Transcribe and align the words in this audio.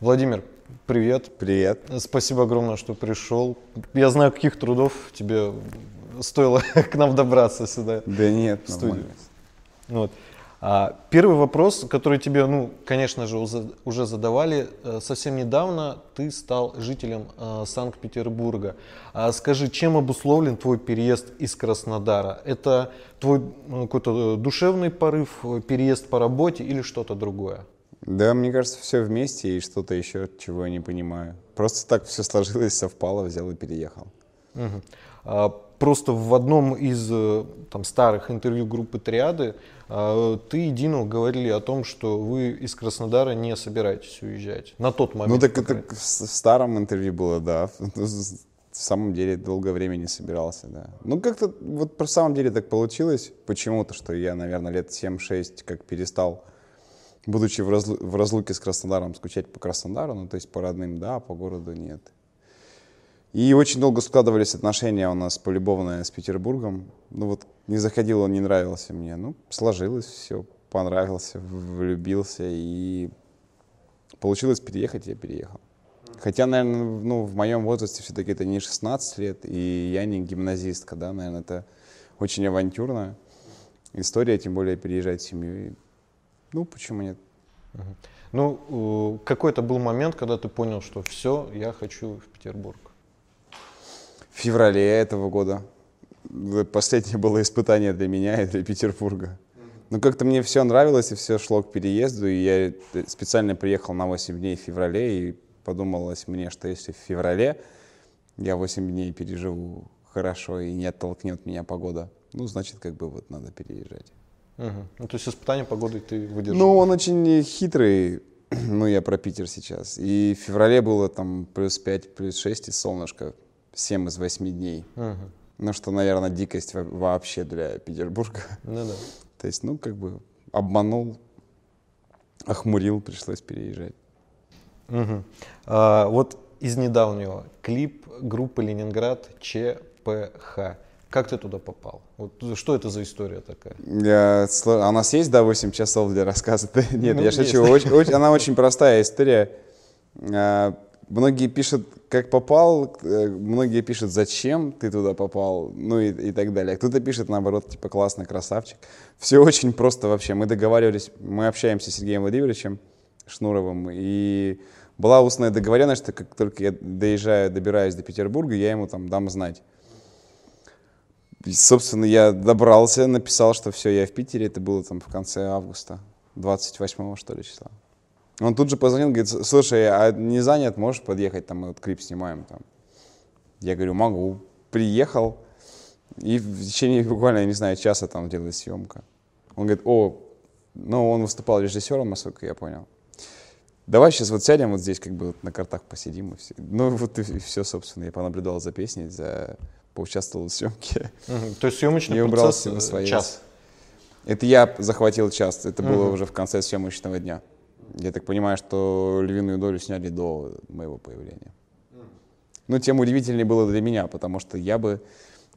Владимир, 0.00 0.42
привет. 0.86 1.30
Привет. 1.36 1.82
Спасибо 1.98 2.44
огромное, 2.44 2.76
что 2.76 2.94
пришел. 2.94 3.58
Я 3.92 4.08
знаю, 4.08 4.32
каких 4.32 4.58
трудов 4.58 4.94
тебе 5.12 5.52
стоило 6.20 6.60
к 6.90 6.94
нам 6.94 7.14
добраться 7.14 7.66
сюда. 7.66 8.02
Да 8.06 8.30
нет, 8.30 8.62
в 8.66 8.72
студию. 8.72 9.04
Вот. 9.88 10.10
А, 10.62 10.96
первый 11.10 11.36
вопрос, 11.36 11.84
который 11.86 12.18
тебе, 12.18 12.46
ну, 12.46 12.70
конечно 12.86 13.26
же, 13.26 13.36
уже 13.84 14.06
задавали. 14.06 14.70
Э, 14.84 15.00
совсем 15.02 15.36
недавно 15.36 15.98
ты 16.14 16.30
стал 16.30 16.74
жителем 16.78 17.26
э, 17.36 17.64
Санкт-Петербурга. 17.66 18.76
А 19.12 19.30
скажи, 19.32 19.68
чем 19.68 19.98
обусловлен 19.98 20.56
твой 20.56 20.78
переезд 20.78 21.26
из 21.38 21.54
Краснодара? 21.54 22.40
Это 22.46 22.90
твой 23.18 23.42
ну, 23.68 23.82
какой-то 23.82 24.36
душевный 24.36 24.88
порыв, 24.90 25.44
э, 25.44 25.60
переезд 25.60 26.08
по 26.08 26.18
работе 26.18 26.64
или 26.64 26.80
что-то 26.80 27.14
другое? 27.14 27.66
Да, 28.02 28.34
мне 28.34 28.50
кажется, 28.50 28.78
все 28.80 29.02
вместе 29.02 29.56
и 29.56 29.60
что-то 29.60 29.94
еще, 29.94 30.28
чего 30.38 30.64
я 30.64 30.70
не 30.70 30.80
понимаю. 30.80 31.36
Просто 31.54 31.88
так 31.88 32.04
все 32.06 32.22
сложилось, 32.22 32.74
совпало, 32.74 33.24
взял 33.24 33.50
и 33.50 33.54
переехал. 33.54 34.06
Угу. 34.54 34.82
А, 35.24 35.48
просто 35.78 36.12
в 36.12 36.34
одном 36.34 36.74
из 36.74 37.08
э, 37.10 37.44
там, 37.70 37.84
старых 37.84 38.30
интервью 38.30 38.66
группы 38.66 38.98
«Триады» 38.98 39.54
а, 39.88 40.38
ты 40.38 40.68
и 40.68 40.70
Дину 40.70 41.04
говорили 41.04 41.48
о 41.48 41.60
том, 41.60 41.84
что 41.84 42.18
вы 42.18 42.50
из 42.50 42.74
Краснодара 42.74 43.30
не 43.30 43.56
собираетесь 43.56 44.22
уезжать 44.22 44.74
на 44.78 44.92
тот 44.92 45.14
момент. 45.14 45.42
Ну 45.42 45.48
так 45.48 45.58
это 45.58 45.94
в 45.94 45.98
старом 45.98 46.78
интервью 46.78 47.12
было, 47.12 47.40
да. 47.40 47.70
В 48.70 48.82
самом 48.82 49.12
деле 49.14 49.36
долгое 49.36 49.72
время 49.72 49.96
не 49.96 50.06
собирался, 50.06 50.68
да. 50.68 50.90
Ну 51.02 51.20
как-то 51.20 51.52
вот 51.60 51.96
по 51.96 52.06
самом 52.06 52.34
деле 52.34 52.52
так 52.52 52.68
получилось 52.68 53.32
почему-то, 53.44 53.94
что 53.94 54.14
я, 54.14 54.36
наверное, 54.36 54.70
лет 54.72 54.90
7-6 54.90 55.64
как 55.64 55.84
перестал 55.84 56.44
будучи 57.26 57.60
в, 57.60 57.68
разлу 57.68 57.96
в 58.00 58.16
разлуке 58.16 58.54
с 58.54 58.60
Краснодаром, 58.60 59.14
скучать 59.14 59.52
по 59.52 59.60
Краснодару, 59.60 60.14
ну, 60.14 60.28
то 60.28 60.36
есть 60.36 60.50
по 60.50 60.60
родным, 60.60 60.98
да, 60.98 61.20
по 61.20 61.34
городу 61.34 61.72
нет. 61.72 62.12
И 63.32 63.52
очень 63.52 63.80
долго 63.80 64.00
складывались 64.00 64.54
отношения 64.54 65.08
у 65.08 65.14
нас 65.14 65.38
полюбовные 65.38 66.04
с 66.04 66.10
Петербургом. 66.10 66.90
Ну 67.10 67.26
вот 67.26 67.46
не 67.68 67.76
заходил 67.76 68.22
он, 68.22 68.32
не 68.32 68.40
нравился 68.40 68.92
мне. 68.92 69.14
Ну, 69.14 69.36
сложилось 69.50 70.06
все, 70.06 70.44
понравился, 70.70 71.38
влюбился 71.38 72.42
и 72.44 73.08
получилось 74.18 74.58
переехать, 74.58 75.06
я 75.06 75.14
переехал. 75.14 75.60
Хотя, 76.18 76.46
наверное, 76.46 76.82
ну, 76.82 77.24
в 77.24 77.36
моем 77.36 77.64
возрасте 77.64 78.02
все-таки 78.02 78.32
это 78.32 78.44
не 78.44 78.58
16 78.58 79.18
лет, 79.18 79.38
и 79.44 79.90
я 79.92 80.04
не 80.04 80.20
гимназистка, 80.20 80.96
да, 80.96 81.12
наверное, 81.12 81.40
это 81.40 81.64
очень 82.18 82.46
авантюрная 82.46 83.16
история, 83.92 84.38
тем 84.38 84.54
более 84.54 84.76
переезжать 84.76 85.22
в 85.22 85.28
семью. 85.28 85.76
Ну, 86.52 86.64
почему 86.64 87.02
нет? 87.02 87.18
Ну, 88.32 89.20
какой-то 89.24 89.62
был 89.62 89.78
момент, 89.78 90.14
когда 90.14 90.38
ты 90.38 90.48
понял, 90.48 90.80
что 90.80 91.02
все, 91.02 91.50
я 91.54 91.72
хочу 91.72 92.16
в 92.16 92.26
Петербург. 92.28 92.78
В 94.30 94.38
феврале 94.38 94.82
этого 94.82 95.28
года. 95.30 95.62
Последнее 96.72 97.18
было 97.18 97.42
испытание 97.42 97.92
для 97.92 98.08
меня 98.08 98.42
и 98.42 98.46
для 98.46 98.64
Петербурга. 98.64 99.38
Но 99.90 99.98
как-то 100.00 100.24
мне 100.24 100.42
все 100.42 100.62
нравилось, 100.62 101.10
и 101.10 101.16
все 101.16 101.38
шло 101.38 101.62
к 101.62 101.72
переезду, 101.72 102.28
и 102.28 102.34
я 102.34 102.72
специально 103.08 103.56
приехал 103.56 103.94
на 103.94 104.06
8 104.06 104.38
дней 104.38 104.56
в 104.56 104.60
феврале, 104.60 105.30
и 105.30 105.36
подумалось 105.64 106.28
мне, 106.28 106.50
что 106.50 106.68
если 106.68 106.92
в 106.92 106.96
феврале 106.96 107.60
я 108.36 108.56
8 108.56 108.88
дней 108.88 109.12
переживу 109.12 109.90
хорошо 110.12 110.60
и 110.60 110.72
не 110.72 110.86
оттолкнет 110.86 111.44
меня 111.44 111.64
погода, 111.64 112.08
ну, 112.32 112.46
значит, 112.46 112.78
как 112.78 112.94
бы 112.94 113.10
вот 113.10 113.30
надо 113.30 113.50
переезжать. 113.50 114.12
Угу. 114.60 114.86
Ну, 114.98 115.08
то 115.08 115.14
есть 115.16 115.26
испытание 115.26 115.64
погоды 115.64 116.00
ты 116.00 116.26
выдержал? 116.28 116.58
Ну, 116.58 116.76
он 116.76 116.90
очень 116.90 117.42
хитрый. 117.42 118.22
Ну, 118.50 118.86
я 118.86 119.00
про 119.00 119.16
Питер 119.16 119.46
сейчас. 119.48 119.96
И 119.96 120.36
в 120.36 120.42
феврале 120.44 120.82
было 120.82 121.08
там 121.08 121.46
плюс 121.54 121.78
5, 121.78 122.14
плюс 122.16 122.36
6 122.36 122.68
и 122.68 122.72
солнышко. 122.72 123.32
7 123.74 124.08
из 124.08 124.18
8 124.18 124.50
дней. 124.50 124.84
Угу. 124.96 125.30
Ну, 125.58 125.72
что, 125.72 125.92
наверное, 125.92 126.30
дикость 126.30 126.74
вообще 126.74 127.44
для 127.44 127.78
Петербурга. 127.78 128.40
Ну, 128.64 128.84
да. 128.84 128.94
То 129.38 129.46
есть, 129.46 129.62
ну, 129.62 129.78
как 129.78 129.96
бы 129.96 130.20
обманул, 130.52 131.16
охмурил, 132.44 133.00
пришлось 133.00 133.40
переезжать. 133.40 133.94
Угу. 134.88 135.24
А, 135.66 136.08
вот 136.08 136.38
из 136.58 136.76
недавнего 136.76 137.46
клип 137.62 138.06
группы 138.20 138.62
Ленинград 138.62 139.30
ЧПХ. 139.38 140.76
Как 141.10 141.28
ты 141.28 141.36
туда 141.36 141.58
попал? 141.58 142.02
Вот 142.16 142.32
что 142.54 142.76
это 142.76 142.88
за 142.88 143.02
история 143.02 143.40
такая? 143.40 143.74
Я, 143.84 144.48
а 144.66 144.88
у 144.88 144.92
нас 144.92 145.12
есть, 145.12 145.30
да, 145.30 145.42
8 145.42 145.72
часов 145.72 146.12
для 146.12 146.24
рассказа? 146.24 146.68
Нет, 146.92 147.16
ну, 147.16 147.22
я 147.22 147.32
шучу. 147.32 147.62
Очень, 147.62 147.90
очень, 147.90 148.12
она 148.12 148.30
очень 148.30 148.54
простая 148.54 149.02
история. 149.02 149.50
А, 150.32 150.74
многие 151.08 151.48
пишут, 151.48 151.88
как 152.08 152.30
попал, 152.30 152.96
э, 153.02 153.26
многие 153.26 153.80
пишут, 153.80 154.10
зачем 154.12 154.70
ты 154.70 154.88
туда 154.88 155.14
попал, 155.14 155.72
ну 155.74 155.98
и, 155.98 156.28
и 156.28 156.32
так 156.32 156.52
далее. 156.52 156.76
Кто-то 156.76 157.00
пишет, 157.00 157.28
наоборот, 157.28 157.68
типа, 157.68 157.88
классный 157.88 158.24
красавчик. 158.24 158.78
Все 159.18 159.38
очень 159.38 159.72
просто 159.72 160.06
вообще. 160.06 160.34
Мы 160.34 160.46
договаривались, 160.46 161.10
мы 161.18 161.48
общаемся 161.48 161.90
с 161.90 161.94
Сергеем 161.96 162.22
Владимировичем 162.22 162.78
Шнуровым, 163.26 163.88
и 163.90 164.60
была 164.96 165.22
устная 165.22 165.50
договоренность, 165.50 166.04
что 166.04 166.12
как 166.12 166.36
только 166.36 166.62
я 166.62 166.74
доезжаю, 166.80 167.50
добираюсь 167.50 167.96
до 167.96 168.04
Петербурга, 168.04 168.54
я 168.54 168.70
ему 168.70 168.86
там 168.86 169.08
дам 169.08 169.28
знать. 169.28 169.62
Собственно, 171.46 172.04
я 172.04 172.32
добрался, 172.32 173.06
написал, 173.06 173.54
что 173.54 173.70
все, 173.70 173.90
я 173.90 174.06
в 174.06 174.12
Питере. 174.12 174.46
Это 174.46 174.60
было 174.60 174.84
там 174.84 175.00
в 175.00 175.06
конце 175.06 175.46
августа, 175.46 176.00
28 176.34 177.16
что 177.16 177.34
ли 177.34 177.42
числа. 177.42 177.70
Он 178.40 178.54
тут 178.54 178.70
же 178.70 178.76
позвонил, 178.76 179.08
говорит, 179.08 179.28
слушай, 179.28 179.88
а 179.88 180.12
не 180.12 180.40
занят, 180.40 180.76
можешь 180.76 181.02
подъехать, 181.02 181.46
там 181.46 181.58
мы 181.58 181.68
вот 181.68 181.80
клип 181.80 182.00
снимаем 182.00 182.44
там. 182.44 182.60
Я 183.60 183.74
говорю, 183.74 183.94
могу. 183.94 184.40
Приехал, 184.70 185.36
и 186.16 186.38
в 186.38 186.64
течение 186.64 187.02
буквально, 187.02 187.38
я 187.38 187.44
не 187.44 187.52
знаю, 187.52 187.76
часа 187.76 188.06
там 188.06 188.28
делалась 188.28 188.58
съемка. 188.58 189.02
Он 189.56 189.66
говорит, 189.66 189.82
о, 189.84 190.16
ну 190.74 191.10
он 191.10 191.22
выступал 191.22 191.60
режиссером, 191.60 192.10
насколько 192.10 192.46
я 192.46 192.54
понял. 192.54 192.86
Давай 193.86 194.12
сейчас 194.12 194.30
вот 194.30 194.44
сядем 194.44 194.70
вот 194.70 194.80
здесь, 194.80 195.00
как 195.00 195.14
бы 195.14 195.28
вот 195.28 195.42
на 195.42 195.50
картах 195.50 195.82
посидим 195.82 196.34
и 196.34 196.36
все. 196.36 196.54
Ну 196.56 196.90
вот 196.90 197.18
и 197.18 197.38
все, 197.40 197.64
собственно, 197.64 198.04
я 198.04 198.12
понаблюдал 198.12 198.60
за 198.60 198.70
песней, 198.70 199.08
за 199.08 199.56
поучаствовал 199.94 200.48
в 200.48 200.52
съемке. 200.52 201.10
Угу. 201.28 201.54
То 201.60 201.66
есть 201.66 201.78
съемочный 201.78 202.24
и 202.24 202.30
процесс 202.30 202.64
на 202.66 202.80
свои 202.80 203.06
час? 203.06 203.42
Это 204.26 204.46
я 204.46 204.74
захватил 204.78 205.30
час, 205.30 205.64
это 205.64 205.82
угу. 205.82 205.92
было 205.92 206.10
уже 206.10 206.26
в 206.26 206.32
конце 206.32 206.62
съемочного 206.62 207.18
дня. 207.18 207.42
Я 207.94 208.12
так 208.12 208.24
понимаю, 208.24 208.56
что 208.56 209.20
львиную 209.22 209.58
долю 209.58 209.78
сняли 209.78 210.08
до 210.08 210.52
моего 210.68 210.98
появления. 210.98 211.52
Но 212.68 212.78
тем 212.78 213.00
удивительнее 213.00 213.44
было 213.44 213.68
для 213.68 213.80
меня, 213.80 214.06
потому 214.06 214.38
что 214.38 214.56
я 214.56 214.78
бы 214.78 215.00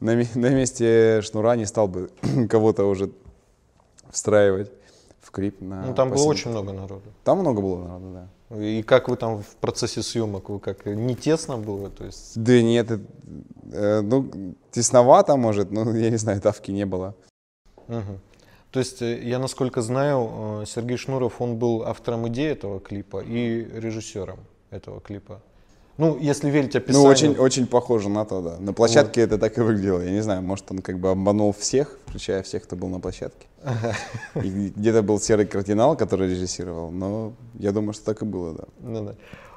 на, 0.00 0.14
на 0.34 0.50
месте 0.50 1.20
Шнура 1.22 1.54
не 1.54 1.66
стал 1.66 1.86
бы 1.86 2.10
кого-то 2.50 2.84
уже 2.86 3.10
встраивать 4.10 4.72
в 5.20 5.30
клип. 5.30 5.60
На 5.60 5.86
ну, 5.86 5.94
там 5.94 6.10
было 6.10 6.24
очень 6.24 6.50
много 6.50 6.72
народу. 6.72 7.04
Там 7.22 7.38
много 7.38 7.60
было 7.60 7.84
народу, 7.84 8.06
да. 8.12 8.28
И 8.56 8.82
как 8.82 9.08
вы 9.08 9.16
там 9.16 9.42
в 9.42 9.56
процессе 9.56 10.02
съемок, 10.02 10.48
вы 10.48 10.60
как, 10.60 10.86
не 10.86 11.14
тесно 11.14 11.56
было? 11.56 11.90
То 11.90 12.04
есть... 12.04 12.32
Да 12.40 12.62
нет, 12.62 12.90
э, 13.72 14.00
ну, 14.00 14.54
тесновато, 14.70 15.36
может, 15.36 15.70
но 15.70 15.96
я 15.96 16.10
не 16.10 16.16
знаю, 16.16 16.40
давки 16.40 16.70
не 16.70 16.86
было. 16.86 17.14
Угу. 17.88 18.20
То 18.70 18.80
есть, 18.80 19.02
э, 19.02 19.22
я 19.22 19.38
насколько 19.38 19.82
знаю, 19.82 20.62
э, 20.62 20.64
Сергей 20.66 20.96
Шнуров, 20.96 21.40
он 21.40 21.56
был 21.56 21.84
автором 21.84 22.28
идеи 22.28 22.50
этого 22.50 22.80
клипа 22.80 23.22
и 23.22 23.64
режиссером 23.64 24.40
этого 24.70 25.00
клипа. 25.00 25.40
Ну, 25.96 26.18
если 26.18 26.50
верить 26.50 26.74
описанию. 26.74 27.04
Ну, 27.04 27.10
очень, 27.10 27.36
очень 27.36 27.66
похоже 27.66 28.08
на 28.08 28.24
то, 28.24 28.40
да. 28.40 28.56
На 28.58 28.72
площадке 28.72 29.20
вот. 29.20 29.32
это 29.32 29.38
так 29.38 29.56
и 29.58 29.60
выглядело. 29.60 30.00
Я 30.00 30.10
не 30.10 30.22
знаю, 30.22 30.42
может, 30.42 30.70
он 30.70 30.78
как 30.78 30.98
бы 30.98 31.10
обманул 31.10 31.52
всех, 31.52 31.98
включая 32.06 32.42
всех, 32.42 32.64
кто 32.64 32.74
был 32.74 32.88
на 32.88 32.98
площадке. 32.98 33.46
И 34.34 34.72
где-то 34.76 35.02
был 35.02 35.20
серый 35.20 35.46
кардинал, 35.46 35.96
который 35.96 36.28
режиссировал, 36.28 36.90
но 36.90 37.32
я 37.58 37.70
думаю, 37.72 37.92
что 37.92 38.04
так 38.04 38.22
и 38.22 38.24
было, 38.24 38.54
да. 38.54 38.64
Ну, 38.80 39.04
да. 39.04 39.14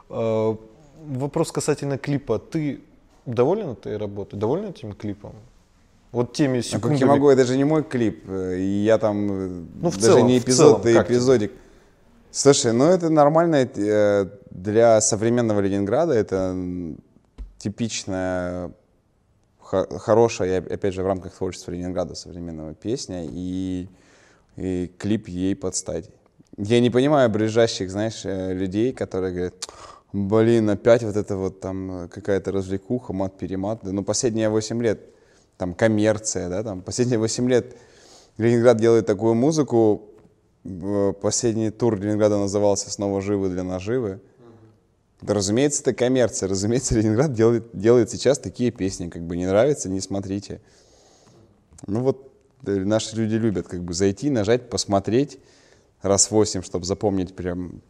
А, 0.09 0.57
вопрос 1.07 1.51
касательно 1.51 1.97
клипа. 1.97 2.37
Ты 2.37 2.81
доволен 3.25 3.71
этой 3.71 3.97
работой? 3.97 4.37
Доволен 4.37 4.69
этим 4.69 4.93
клипом? 4.93 5.33
Вот 6.11 6.33
теми 6.33 6.61
секундами. 6.61 6.93
А 6.93 6.99
как 6.99 7.01
я 7.01 7.07
могу, 7.07 7.29
это 7.29 7.45
же 7.45 7.57
не 7.57 7.63
мой 7.63 7.83
клип, 7.83 8.29
и 8.29 8.83
я 8.85 8.97
там 8.97 9.31
э, 9.31 9.47
ну, 9.81 9.89
в 9.89 9.95
даже 9.95 10.05
целом, 10.05 10.27
не 10.27 10.37
эпизод, 10.37 10.85
а 10.85 11.01
эпизодик. 11.01 11.51
Тебе? 11.51 11.59
Слушай, 12.31 12.73
ну 12.73 12.85
это 12.85 13.09
нормально 13.09 13.67
э, 13.75 14.25
для 14.51 15.01
современного 15.01 15.61
Ленинграда, 15.61 16.13
это 16.13 16.55
типичная 17.57 18.71
хорошая, 19.59 20.59
опять 20.59 20.93
же, 20.93 21.03
в 21.03 21.07
рамках 21.07 21.33
творчества 21.33 21.71
Ленинграда 21.71 22.15
современного 22.15 22.73
песня 22.73 23.25
и, 23.29 23.87
и 24.55 24.91
клип 24.97 25.27
ей 25.27 25.55
подстать. 25.55 26.09
Я 26.57 26.79
не 26.79 26.89
понимаю 26.89 27.29
ближайших, 27.29 27.89
знаешь, 27.91 28.21
э, 28.23 28.53
людей, 28.53 28.93
которые 28.93 29.33
говорят, 29.33 29.67
блин, 30.13 30.69
опять 30.69 31.03
вот 31.03 31.15
это 31.15 31.35
вот 31.37 31.59
там 31.59 32.09
какая-то 32.09 32.51
развлекуха, 32.51 33.13
мат-перемат. 33.13 33.83
Ну, 33.83 34.03
последние 34.03 34.49
8 34.49 34.81
лет, 34.81 35.01
там, 35.57 35.73
коммерция, 35.73 36.49
да, 36.49 36.63
там, 36.63 36.81
последние 36.81 37.19
8 37.19 37.49
лет 37.49 37.75
Ленинград 38.37 38.77
делает 38.77 39.05
такую 39.05 39.33
музыку, 39.33 40.03
последний 41.21 41.69
тур 41.69 41.99
Ленинграда 41.99 42.37
назывался 42.37 42.89
«Снова 42.89 43.21
живы 43.21 43.49
для 43.49 43.63
наживы». 43.63 44.19
Да, 45.21 45.33
разумеется, 45.33 45.81
это 45.81 45.93
коммерция. 45.93 46.47
Разумеется, 46.47 46.95
Ленинград 46.95 47.33
делает, 47.33 47.69
делает 47.73 48.11
сейчас 48.11 48.37
такие 48.37 48.71
песни. 48.71 49.09
Как 49.09 49.23
бы 49.23 49.35
не 49.35 49.47
нравится, 49.47 49.89
не 49.89 49.99
смотрите. 49.99 50.61
Ну 51.87 52.01
вот 52.01 52.31
э, 52.65 52.71
наши 52.71 53.15
люди 53.15 53.35
любят 53.35 53.67
как 53.67 53.83
бы 53.83 53.93
зайти, 53.93 54.29
нажать, 54.29 54.69
посмотреть 54.69 55.39
раз 56.01 56.29
восемь, 56.29 56.61
чтобы 56.61 56.85
запомнить 56.85 57.35
прям 57.35 57.81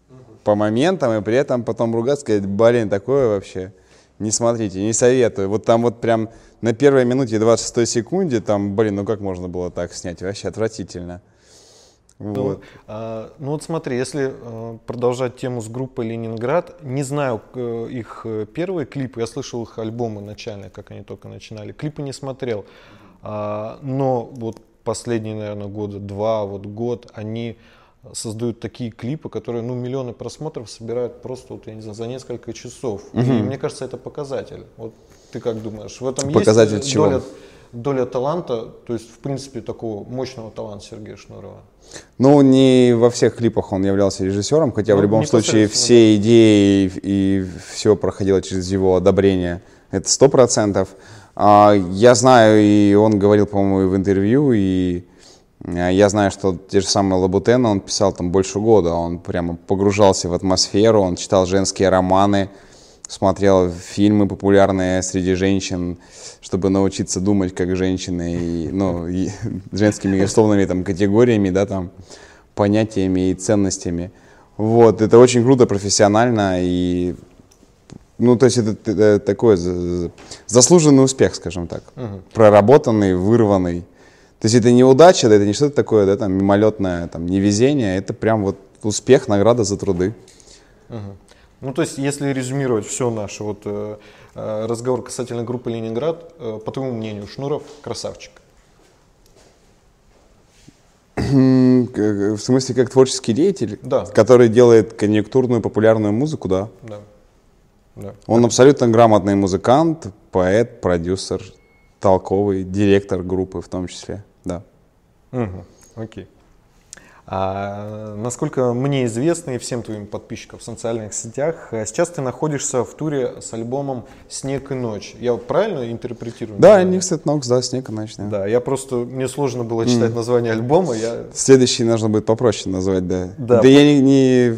по 0.44 0.56
моментам, 0.56 1.12
и 1.14 1.22
при 1.22 1.36
этом 1.36 1.64
потом 1.64 1.94
ругаться, 1.94 2.22
сказать, 2.22 2.46
блин, 2.46 2.90
такое 2.90 3.28
вообще 3.28 3.74
не 4.20 4.32
смотрите, 4.32 4.82
не 4.82 4.94
советую. 4.94 5.50
Вот 5.50 5.66
там 5.66 5.84
вот 5.84 6.02
прям 6.02 6.30
на 6.62 6.74
первой 6.74 7.06
минуте 7.06 7.40
26 7.40 7.90
секунде, 7.90 8.42
там, 8.42 8.76
блин, 8.76 8.96
ну 8.96 9.06
как 9.06 9.20
можно 9.20 9.48
было 9.48 9.70
так 9.70 9.94
снять? 9.94 10.22
Вообще 10.22 10.48
отвратительно. 10.48 11.22
Ну, 12.20 12.34
вот. 12.34 12.62
А, 12.88 13.32
ну 13.38 13.52
вот 13.52 13.64
смотри, 13.64 13.96
если 13.96 14.34
а, 14.34 14.78
продолжать 14.86 15.38
тему 15.38 15.62
с 15.62 15.68
группой 15.68 16.08
Ленинград, 16.08 16.82
не 16.82 17.04
знаю 17.04 17.42
э, 17.54 17.88
их 17.92 18.22
э, 18.26 18.48
первые 18.52 18.88
клипы, 18.88 19.20
я 19.20 19.28
слышал 19.28 19.64
их 19.64 19.78
альбомы 19.78 20.22
начальные, 20.22 20.72
как 20.72 20.90
они 20.92 21.04
только 21.04 21.28
начинали, 21.28 21.74
клипы 21.74 22.02
не 22.02 22.14
смотрел, 22.14 22.66
а, 23.22 23.78
но 23.84 24.24
вот 24.24 24.58
последние, 24.84 25.36
наверное, 25.36 25.68
года 25.68 26.00
два, 26.00 26.46
вот 26.46 26.66
год, 26.66 27.12
они 27.14 27.58
создают 28.14 28.60
такие 28.60 28.90
клипы, 28.90 29.30
которые, 29.30 29.62
ну, 29.62 29.76
миллионы 29.76 30.14
просмотров 30.14 30.70
собирают 30.70 31.22
просто, 31.22 31.54
вот, 31.54 31.68
я 31.68 31.76
не 31.76 31.82
знаю, 31.82 31.96
за 31.96 32.08
несколько 32.08 32.54
часов. 32.54 33.04
Угу. 33.14 33.22
И 33.22 33.42
мне 33.42 33.58
кажется, 33.58 33.86
это 33.86 33.98
показатель. 33.98 34.66
Вот 34.78 34.94
ты 35.32 35.40
как 35.40 35.62
думаешь, 35.62 36.00
в 36.00 36.08
этом 36.08 36.32
показатель 36.32 36.78
есть 36.78 36.90
чего? 36.90 37.22
Доля, 37.72 38.06
таланта, 38.06 38.66
то 38.86 38.94
есть, 38.94 39.10
в 39.10 39.20
принципе, 39.20 39.62
такого 39.62 40.08
мощного 40.08 40.52
таланта 40.52 40.86
Сергея 40.86 41.16
Шнурова? 41.18 41.62
Ну, 42.18 42.42
не 42.42 42.94
во 42.94 43.10
всех 43.10 43.36
клипах 43.36 43.72
он 43.72 43.86
являлся 43.86 44.26
режиссером, 44.26 44.72
хотя 44.72 44.94
ну, 44.94 45.00
в 45.00 45.02
любом 45.04 45.26
случае 45.26 45.68
все 45.68 46.16
идеи 46.18 46.86
и, 46.86 47.00
и 47.04 47.46
все 47.72 47.96
проходило 47.96 48.42
через 48.42 48.72
его 48.72 48.96
одобрение. 48.96 49.62
Это 49.92 50.10
сто 50.10 50.28
процентов. 50.28 50.90
А, 51.36 51.74
я 51.92 52.16
знаю, 52.16 52.62
и 52.62 52.94
он 52.94 53.20
говорил, 53.20 53.46
по-моему, 53.46 53.90
в 53.90 53.96
интервью, 53.96 54.52
и 54.54 55.06
Э, 55.68 55.92
я 55.92 56.10
знаю, 56.10 56.32
что 56.32 56.56
те 56.56 56.82
же 56.82 56.88
самые 56.88 57.20
Лабутена 57.20 57.70
он 57.70 57.80
писал 57.80 58.14
там 58.14 58.32
больше 58.32 58.60
года, 58.60 58.94
он 58.94 59.20
прямо 59.20 59.56
погружался 59.56 60.30
в 60.30 60.34
атмосферу, 60.34 61.02
он 61.02 61.16
читал 61.16 61.46
женские 61.46 61.90
романы, 61.90 62.50
смотрел 63.08 63.72
фильмы 63.72 64.28
популярные 64.28 65.02
среди 65.02 65.34
женщин, 65.34 65.98
чтобы 66.42 66.70
научиться 66.70 67.20
думать 67.20 67.56
как 67.56 67.76
женщины, 67.76 68.36
и, 68.36 68.70
ну, 68.70 69.08
и 69.08 69.30
женскими 69.72 70.24
условными 70.24 70.66
там 70.66 70.84
категориями, 70.84 71.50
да, 71.50 71.66
там, 71.66 71.92
понятиями 72.56 73.32
и 73.32 73.34
ценностями. 73.34 74.12
Вот, 74.58 75.02
это 75.02 75.20
очень 75.20 75.44
круто, 75.44 75.68
профессионально, 75.68 76.58
и, 76.62 77.16
ну, 78.18 78.36
то 78.36 78.46
есть 78.46 78.58
это, 78.58 78.92
это 78.92 79.20
такой 79.20 79.58
заслуженный 80.48 81.04
успех, 81.04 81.36
скажем 81.36 81.68
так, 81.68 81.84
угу. 81.96 82.22
проработанный, 82.34 83.16
вырванный. 83.16 83.82
То 84.40 84.46
есть 84.46 84.56
это 84.56 84.72
не 84.72 84.84
удача, 84.84 85.30
да, 85.30 85.36
это 85.36 85.46
не 85.46 85.54
что-то 85.54 85.76
такое, 85.76 86.06
да, 86.06 86.18
там, 86.18 86.34
мимолетное, 86.34 87.08
там, 87.08 87.26
невезение, 87.26 87.98
это 87.98 88.14
прям 88.14 88.44
вот 88.44 88.58
успех, 88.84 89.28
награда 89.28 89.64
за 89.64 89.78
труды. 89.78 90.14
Угу. 90.90 91.18
Ну, 91.60 91.74
то 91.74 91.82
есть, 91.82 91.98
если 91.98 92.30
резюмировать 92.30 92.86
все 92.86 93.10
наше 93.10 93.44
вот 93.44 93.62
э, 93.66 93.98
э, 94.36 94.66
разговор 94.68 95.04
касательно 95.04 95.44
группы 95.44 95.72
Ленинград, 95.72 96.34
э, 96.38 96.60
по 96.64 96.72
твоему 96.72 96.94
мнению, 96.94 97.26
Шнуров 97.28 97.64
красавчик? 97.82 98.32
В 101.16 102.38
смысле, 102.38 102.76
как 102.76 102.92
творческий 102.92 103.34
деятель, 103.34 103.80
да. 103.82 104.06
который 104.06 104.50
делает 104.50 104.94
конъюнктурную 104.94 105.62
популярную 105.62 106.14
музыку, 106.14 106.48
да. 106.48 106.70
Да. 106.84 107.00
да. 107.96 108.14
Он 108.28 108.46
абсолютно 108.46 108.88
грамотный 108.88 109.34
музыкант, 109.34 110.08
поэт, 110.32 110.80
продюсер, 110.80 111.42
толковый, 112.00 112.64
директор 112.64 113.24
группы 113.24 113.62
в 113.62 113.68
том 113.68 113.88
числе, 113.88 114.24
да. 114.46 114.62
Угу, 115.32 115.66
окей. 115.96 116.28
А, 117.30 118.16
насколько 118.16 118.74
мне 118.74 119.04
известно 119.04 119.52
и 119.52 119.58
всем 119.58 119.84
твоим 119.84 120.08
подписчикам 120.08 120.60
в 120.60 120.64
социальных 120.64 121.14
сетях, 121.14 121.68
э, 121.72 121.86
сейчас 121.86 122.08
ты 122.08 122.22
находишься 122.22 122.86
в 122.86 122.94
туре 122.94 123.42
с 123.42 123.54
альбомом 123.54 124.06
«Снег 124.30 124.72
и 124.72 124.76
ночь». 124.76 125.14
Я 125.20 125.36
правильно 125.36 125.92
интерпретирую? 125.92 126.58
Да, 126.58 126.82
Nixed 126.82 127.24
Nox, 127.24 127.50
да, 127.50 127.62
«Снег 127.62 127.90
и 127.90 127.92
ночь». 127.92 128.16
Да. 128.16 128.24
да, 128.30 128.48
я 128.48 128.62
просто, 128.62 128.96
мне 128.96 129.28
сложно 129.28 129.66
было 129.66 129.86
читать 129.86 130.12
mm. 130.12 130.16
название 130.16 130.54
альбома. 130.54 130.96
Я... 130.96 131.26
Следующий 131.34 131.84
нужно 131.84 132.08
будет 132.08 132.26
попроще 132.26 132.74
назвать, 132.74 133.06
да. 133.06 133.28
Да, 133.38 133.62
да 133.62 133.68
я 133.68 133.84
не, 133.84 134.00
не 134.00 134.58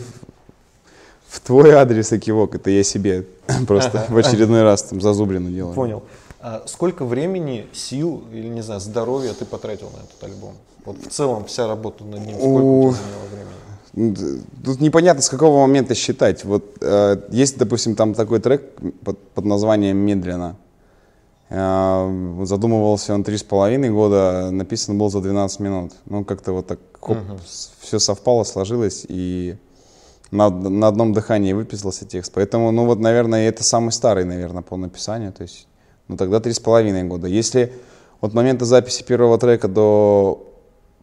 в 1.27 1.39
твой 1.39 1.71
адрес 1.71 2.13
экивок, 2.13 2.53
это 2.53 2.69
я 2.69 2.83
себе 2.83 3.25
просто 3.67 4.05
в 4.09 4.17
очередной 4.19 4.61
раз 4.61 4.83
там 4.83 5.01
зазубрину 5.01 5.49
делаю. 5.49 5.73
Понял. 5.73 6.03
А 6.41 6.63
сколько 6.67 7.03
времени, 7.03 7.67
сил 7.73 8.23
или, 8.31 8.47
не 8.47 8.61
знаю, 8.61 8.79
здоровья 8.79 9.33
ты 9.33 9.45
потратил 9.45 9.89
на 9.91 10.03
этот 10.03 10.23
альбом? 10.23 10.53
Вот 10.85 10.97
в 10.97 11.09
целом 11.09 11.45
вся 11.45 11.67
работа 11.67 12.03
над 12.05 12.25
ним, 12.25 12.37
сколько 12.37 12.65
у 12.65 12.93
тебя 12.93 13.01
заняло 13.01 13.25
времени? 13.31 14.43
Тут 14.63 14.79
непонятно, 14.79 15.21
с 15.21 15.29
какого 15.29 15.59
момента 15.61 15.95
считать. 15.95 16.45
Вот 16.45 16.63
э, 16.79 17.17
есть, 17.31 17.57
допустим, 17.57 17.95
там 17.95 18.13
такой 18.13 18.39
трек 18.39 18.73
под, 19.03 19.19
под 19.31 19.45
названием 19.45 19.97
«Медленно». 19.97 20.55
Э, 21.49 22.43
задумывался 22.43 23.13
он 23.13 23.23
три 23.23 23.37
с 23.37 23.43
половиной 23.43 23.89
года, 23.89 24.49
написан 24.51 24.97
был 24.97 25.09
за 25.09 25.19
12 25.19 25.59
минут. 25.59 25.91
Ну, 26.05 26.23
как-то 26.23 26.53
вот 26.53 26.67
так 26.67 26.79
хоп, 27.01 27.17
угу. 27.17 27.39
все 27.81 27.99
совпало, 27.99 28.45
сложилось, 28.45 29.05
и 29.09 29.57
на, 30.31 30.49
на 30.49 30.87
одном 30.87 31.11
дыхании 31.11 31.53
выписался 31.53 32.05
текст. 32.05 32.31
Поэтому, 32.33 32.71
ну 32.71 32.85
вот, 32.85 32.99
наверное, 32.99 33.49
это 33.49 33.63
самый 33.63 33.91
старый, 33.91 34.23
наверное, 34.23 34.61
по 34.61 34.77
написанию. 34.77 35.33
То 35.33 35.41
есть 35.41 35.67
ну 36.09 36.17
тогда 36.17 36.41
три 36.41 36.51
с 36.51 36.59
половиной 36.59 37.03
года. 37.03 37.27
Если 37.27 37.71
от 38.19 38.33
момента 38.33 38.65
записи 38.65 39.03
первого 39.03 39.37
трека 39.37 39.69
до 39.69 40.45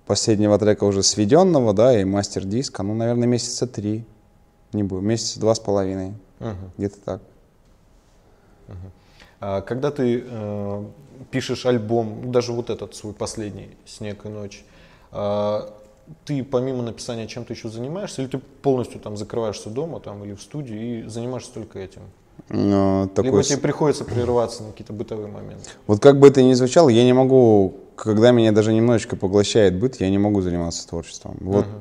последнего 0.07 0.59
трека 0.59 0.85
уже 0.85 1.03
сведенного, 1.03 1.73
да, 1.73 1.99
и 1.99 2.05
мастер-диска, 2.05 2.83
ну, 2.83 2.95
наверное, 2.95 3.27
месяца 3.27 3.67
три, 3.67 4.05
не 4.73 4.83
будет, 4.83 5.03
месяца 5.03 5.41
два 5.41 5.55
с 5.55 5.61
половиной, 5.61 6.15
угу. 6.41 6.71
где-то 6.77 7.01
так. 7.01 7.23
Угу. 8.69 8.77
А 9.41 9.61
когда 9.63 9.91
ты 9.91 10.25
э, 10.25 10.85
пишешь 11.31 11.67
альбом, 11.67 12.31
даже 12.31 12.53
вот 12.53 12.71
этот 12.71 12.95
свой 12.95 13.15
последний 13.15 13.71
«Снег 13.85 14.27
и 14.27 14.29
ночь», 14.29 14.65
э, 15.13 15.61
ты 16.25 16.45
помимо 16.45 16.83
написания 16.83 17.27
чем-то 17.27 17.53
еще 17.53 17.69
занимаешься, 17.69 18.23
или 18.23 18.29
ты 18.29 18.39
полностью 18.39 19.01
там 19.01 19.17
закрываешься 19.17 19.71
дома 19.71 20.01
там, 20.01 20.25
или 20.25 20.35
в 20.35 20.43
студии 20.43 21.01
и 21.01 21.09
занимаешься 21.09 21.53
только 21.53 21.79
этим? 21.79 22.03
Но 22.49 23.09
такой... 23.15 23.31
Либо 23.31 23.43
тебе 23.43 23.59
приходится 23.59 24.05
прерываться 24.05 24.63
на 24.63 24.71
какие-то 24.71 24.93
бытовые 24.93 25.29
моменты. 25.29 25.69
Вот 25.87 26.01
как 26.01 26.19
бы 26.21 26.29
это 26.29 26.43
ни 26.43 26.55
звучало, 26.55 26.89
я 26.89 27.05
не 27.05 27.13
могу, 27.13 27.75
когда 27.97 28.31
меня 28.31 28.53
даже 28.53 28.73
немножечко 28.73 29.17
поглощает 29.17 29.79
быт, 29.79 30.01
я 30.01 30.09
не 30.11 30.19
могу 30.19 30.43
заниматься 30.43 30.87
творчеством. 30.87 31.37
Вот. 31.41 31.65
Uh-huh. 31.65 31.81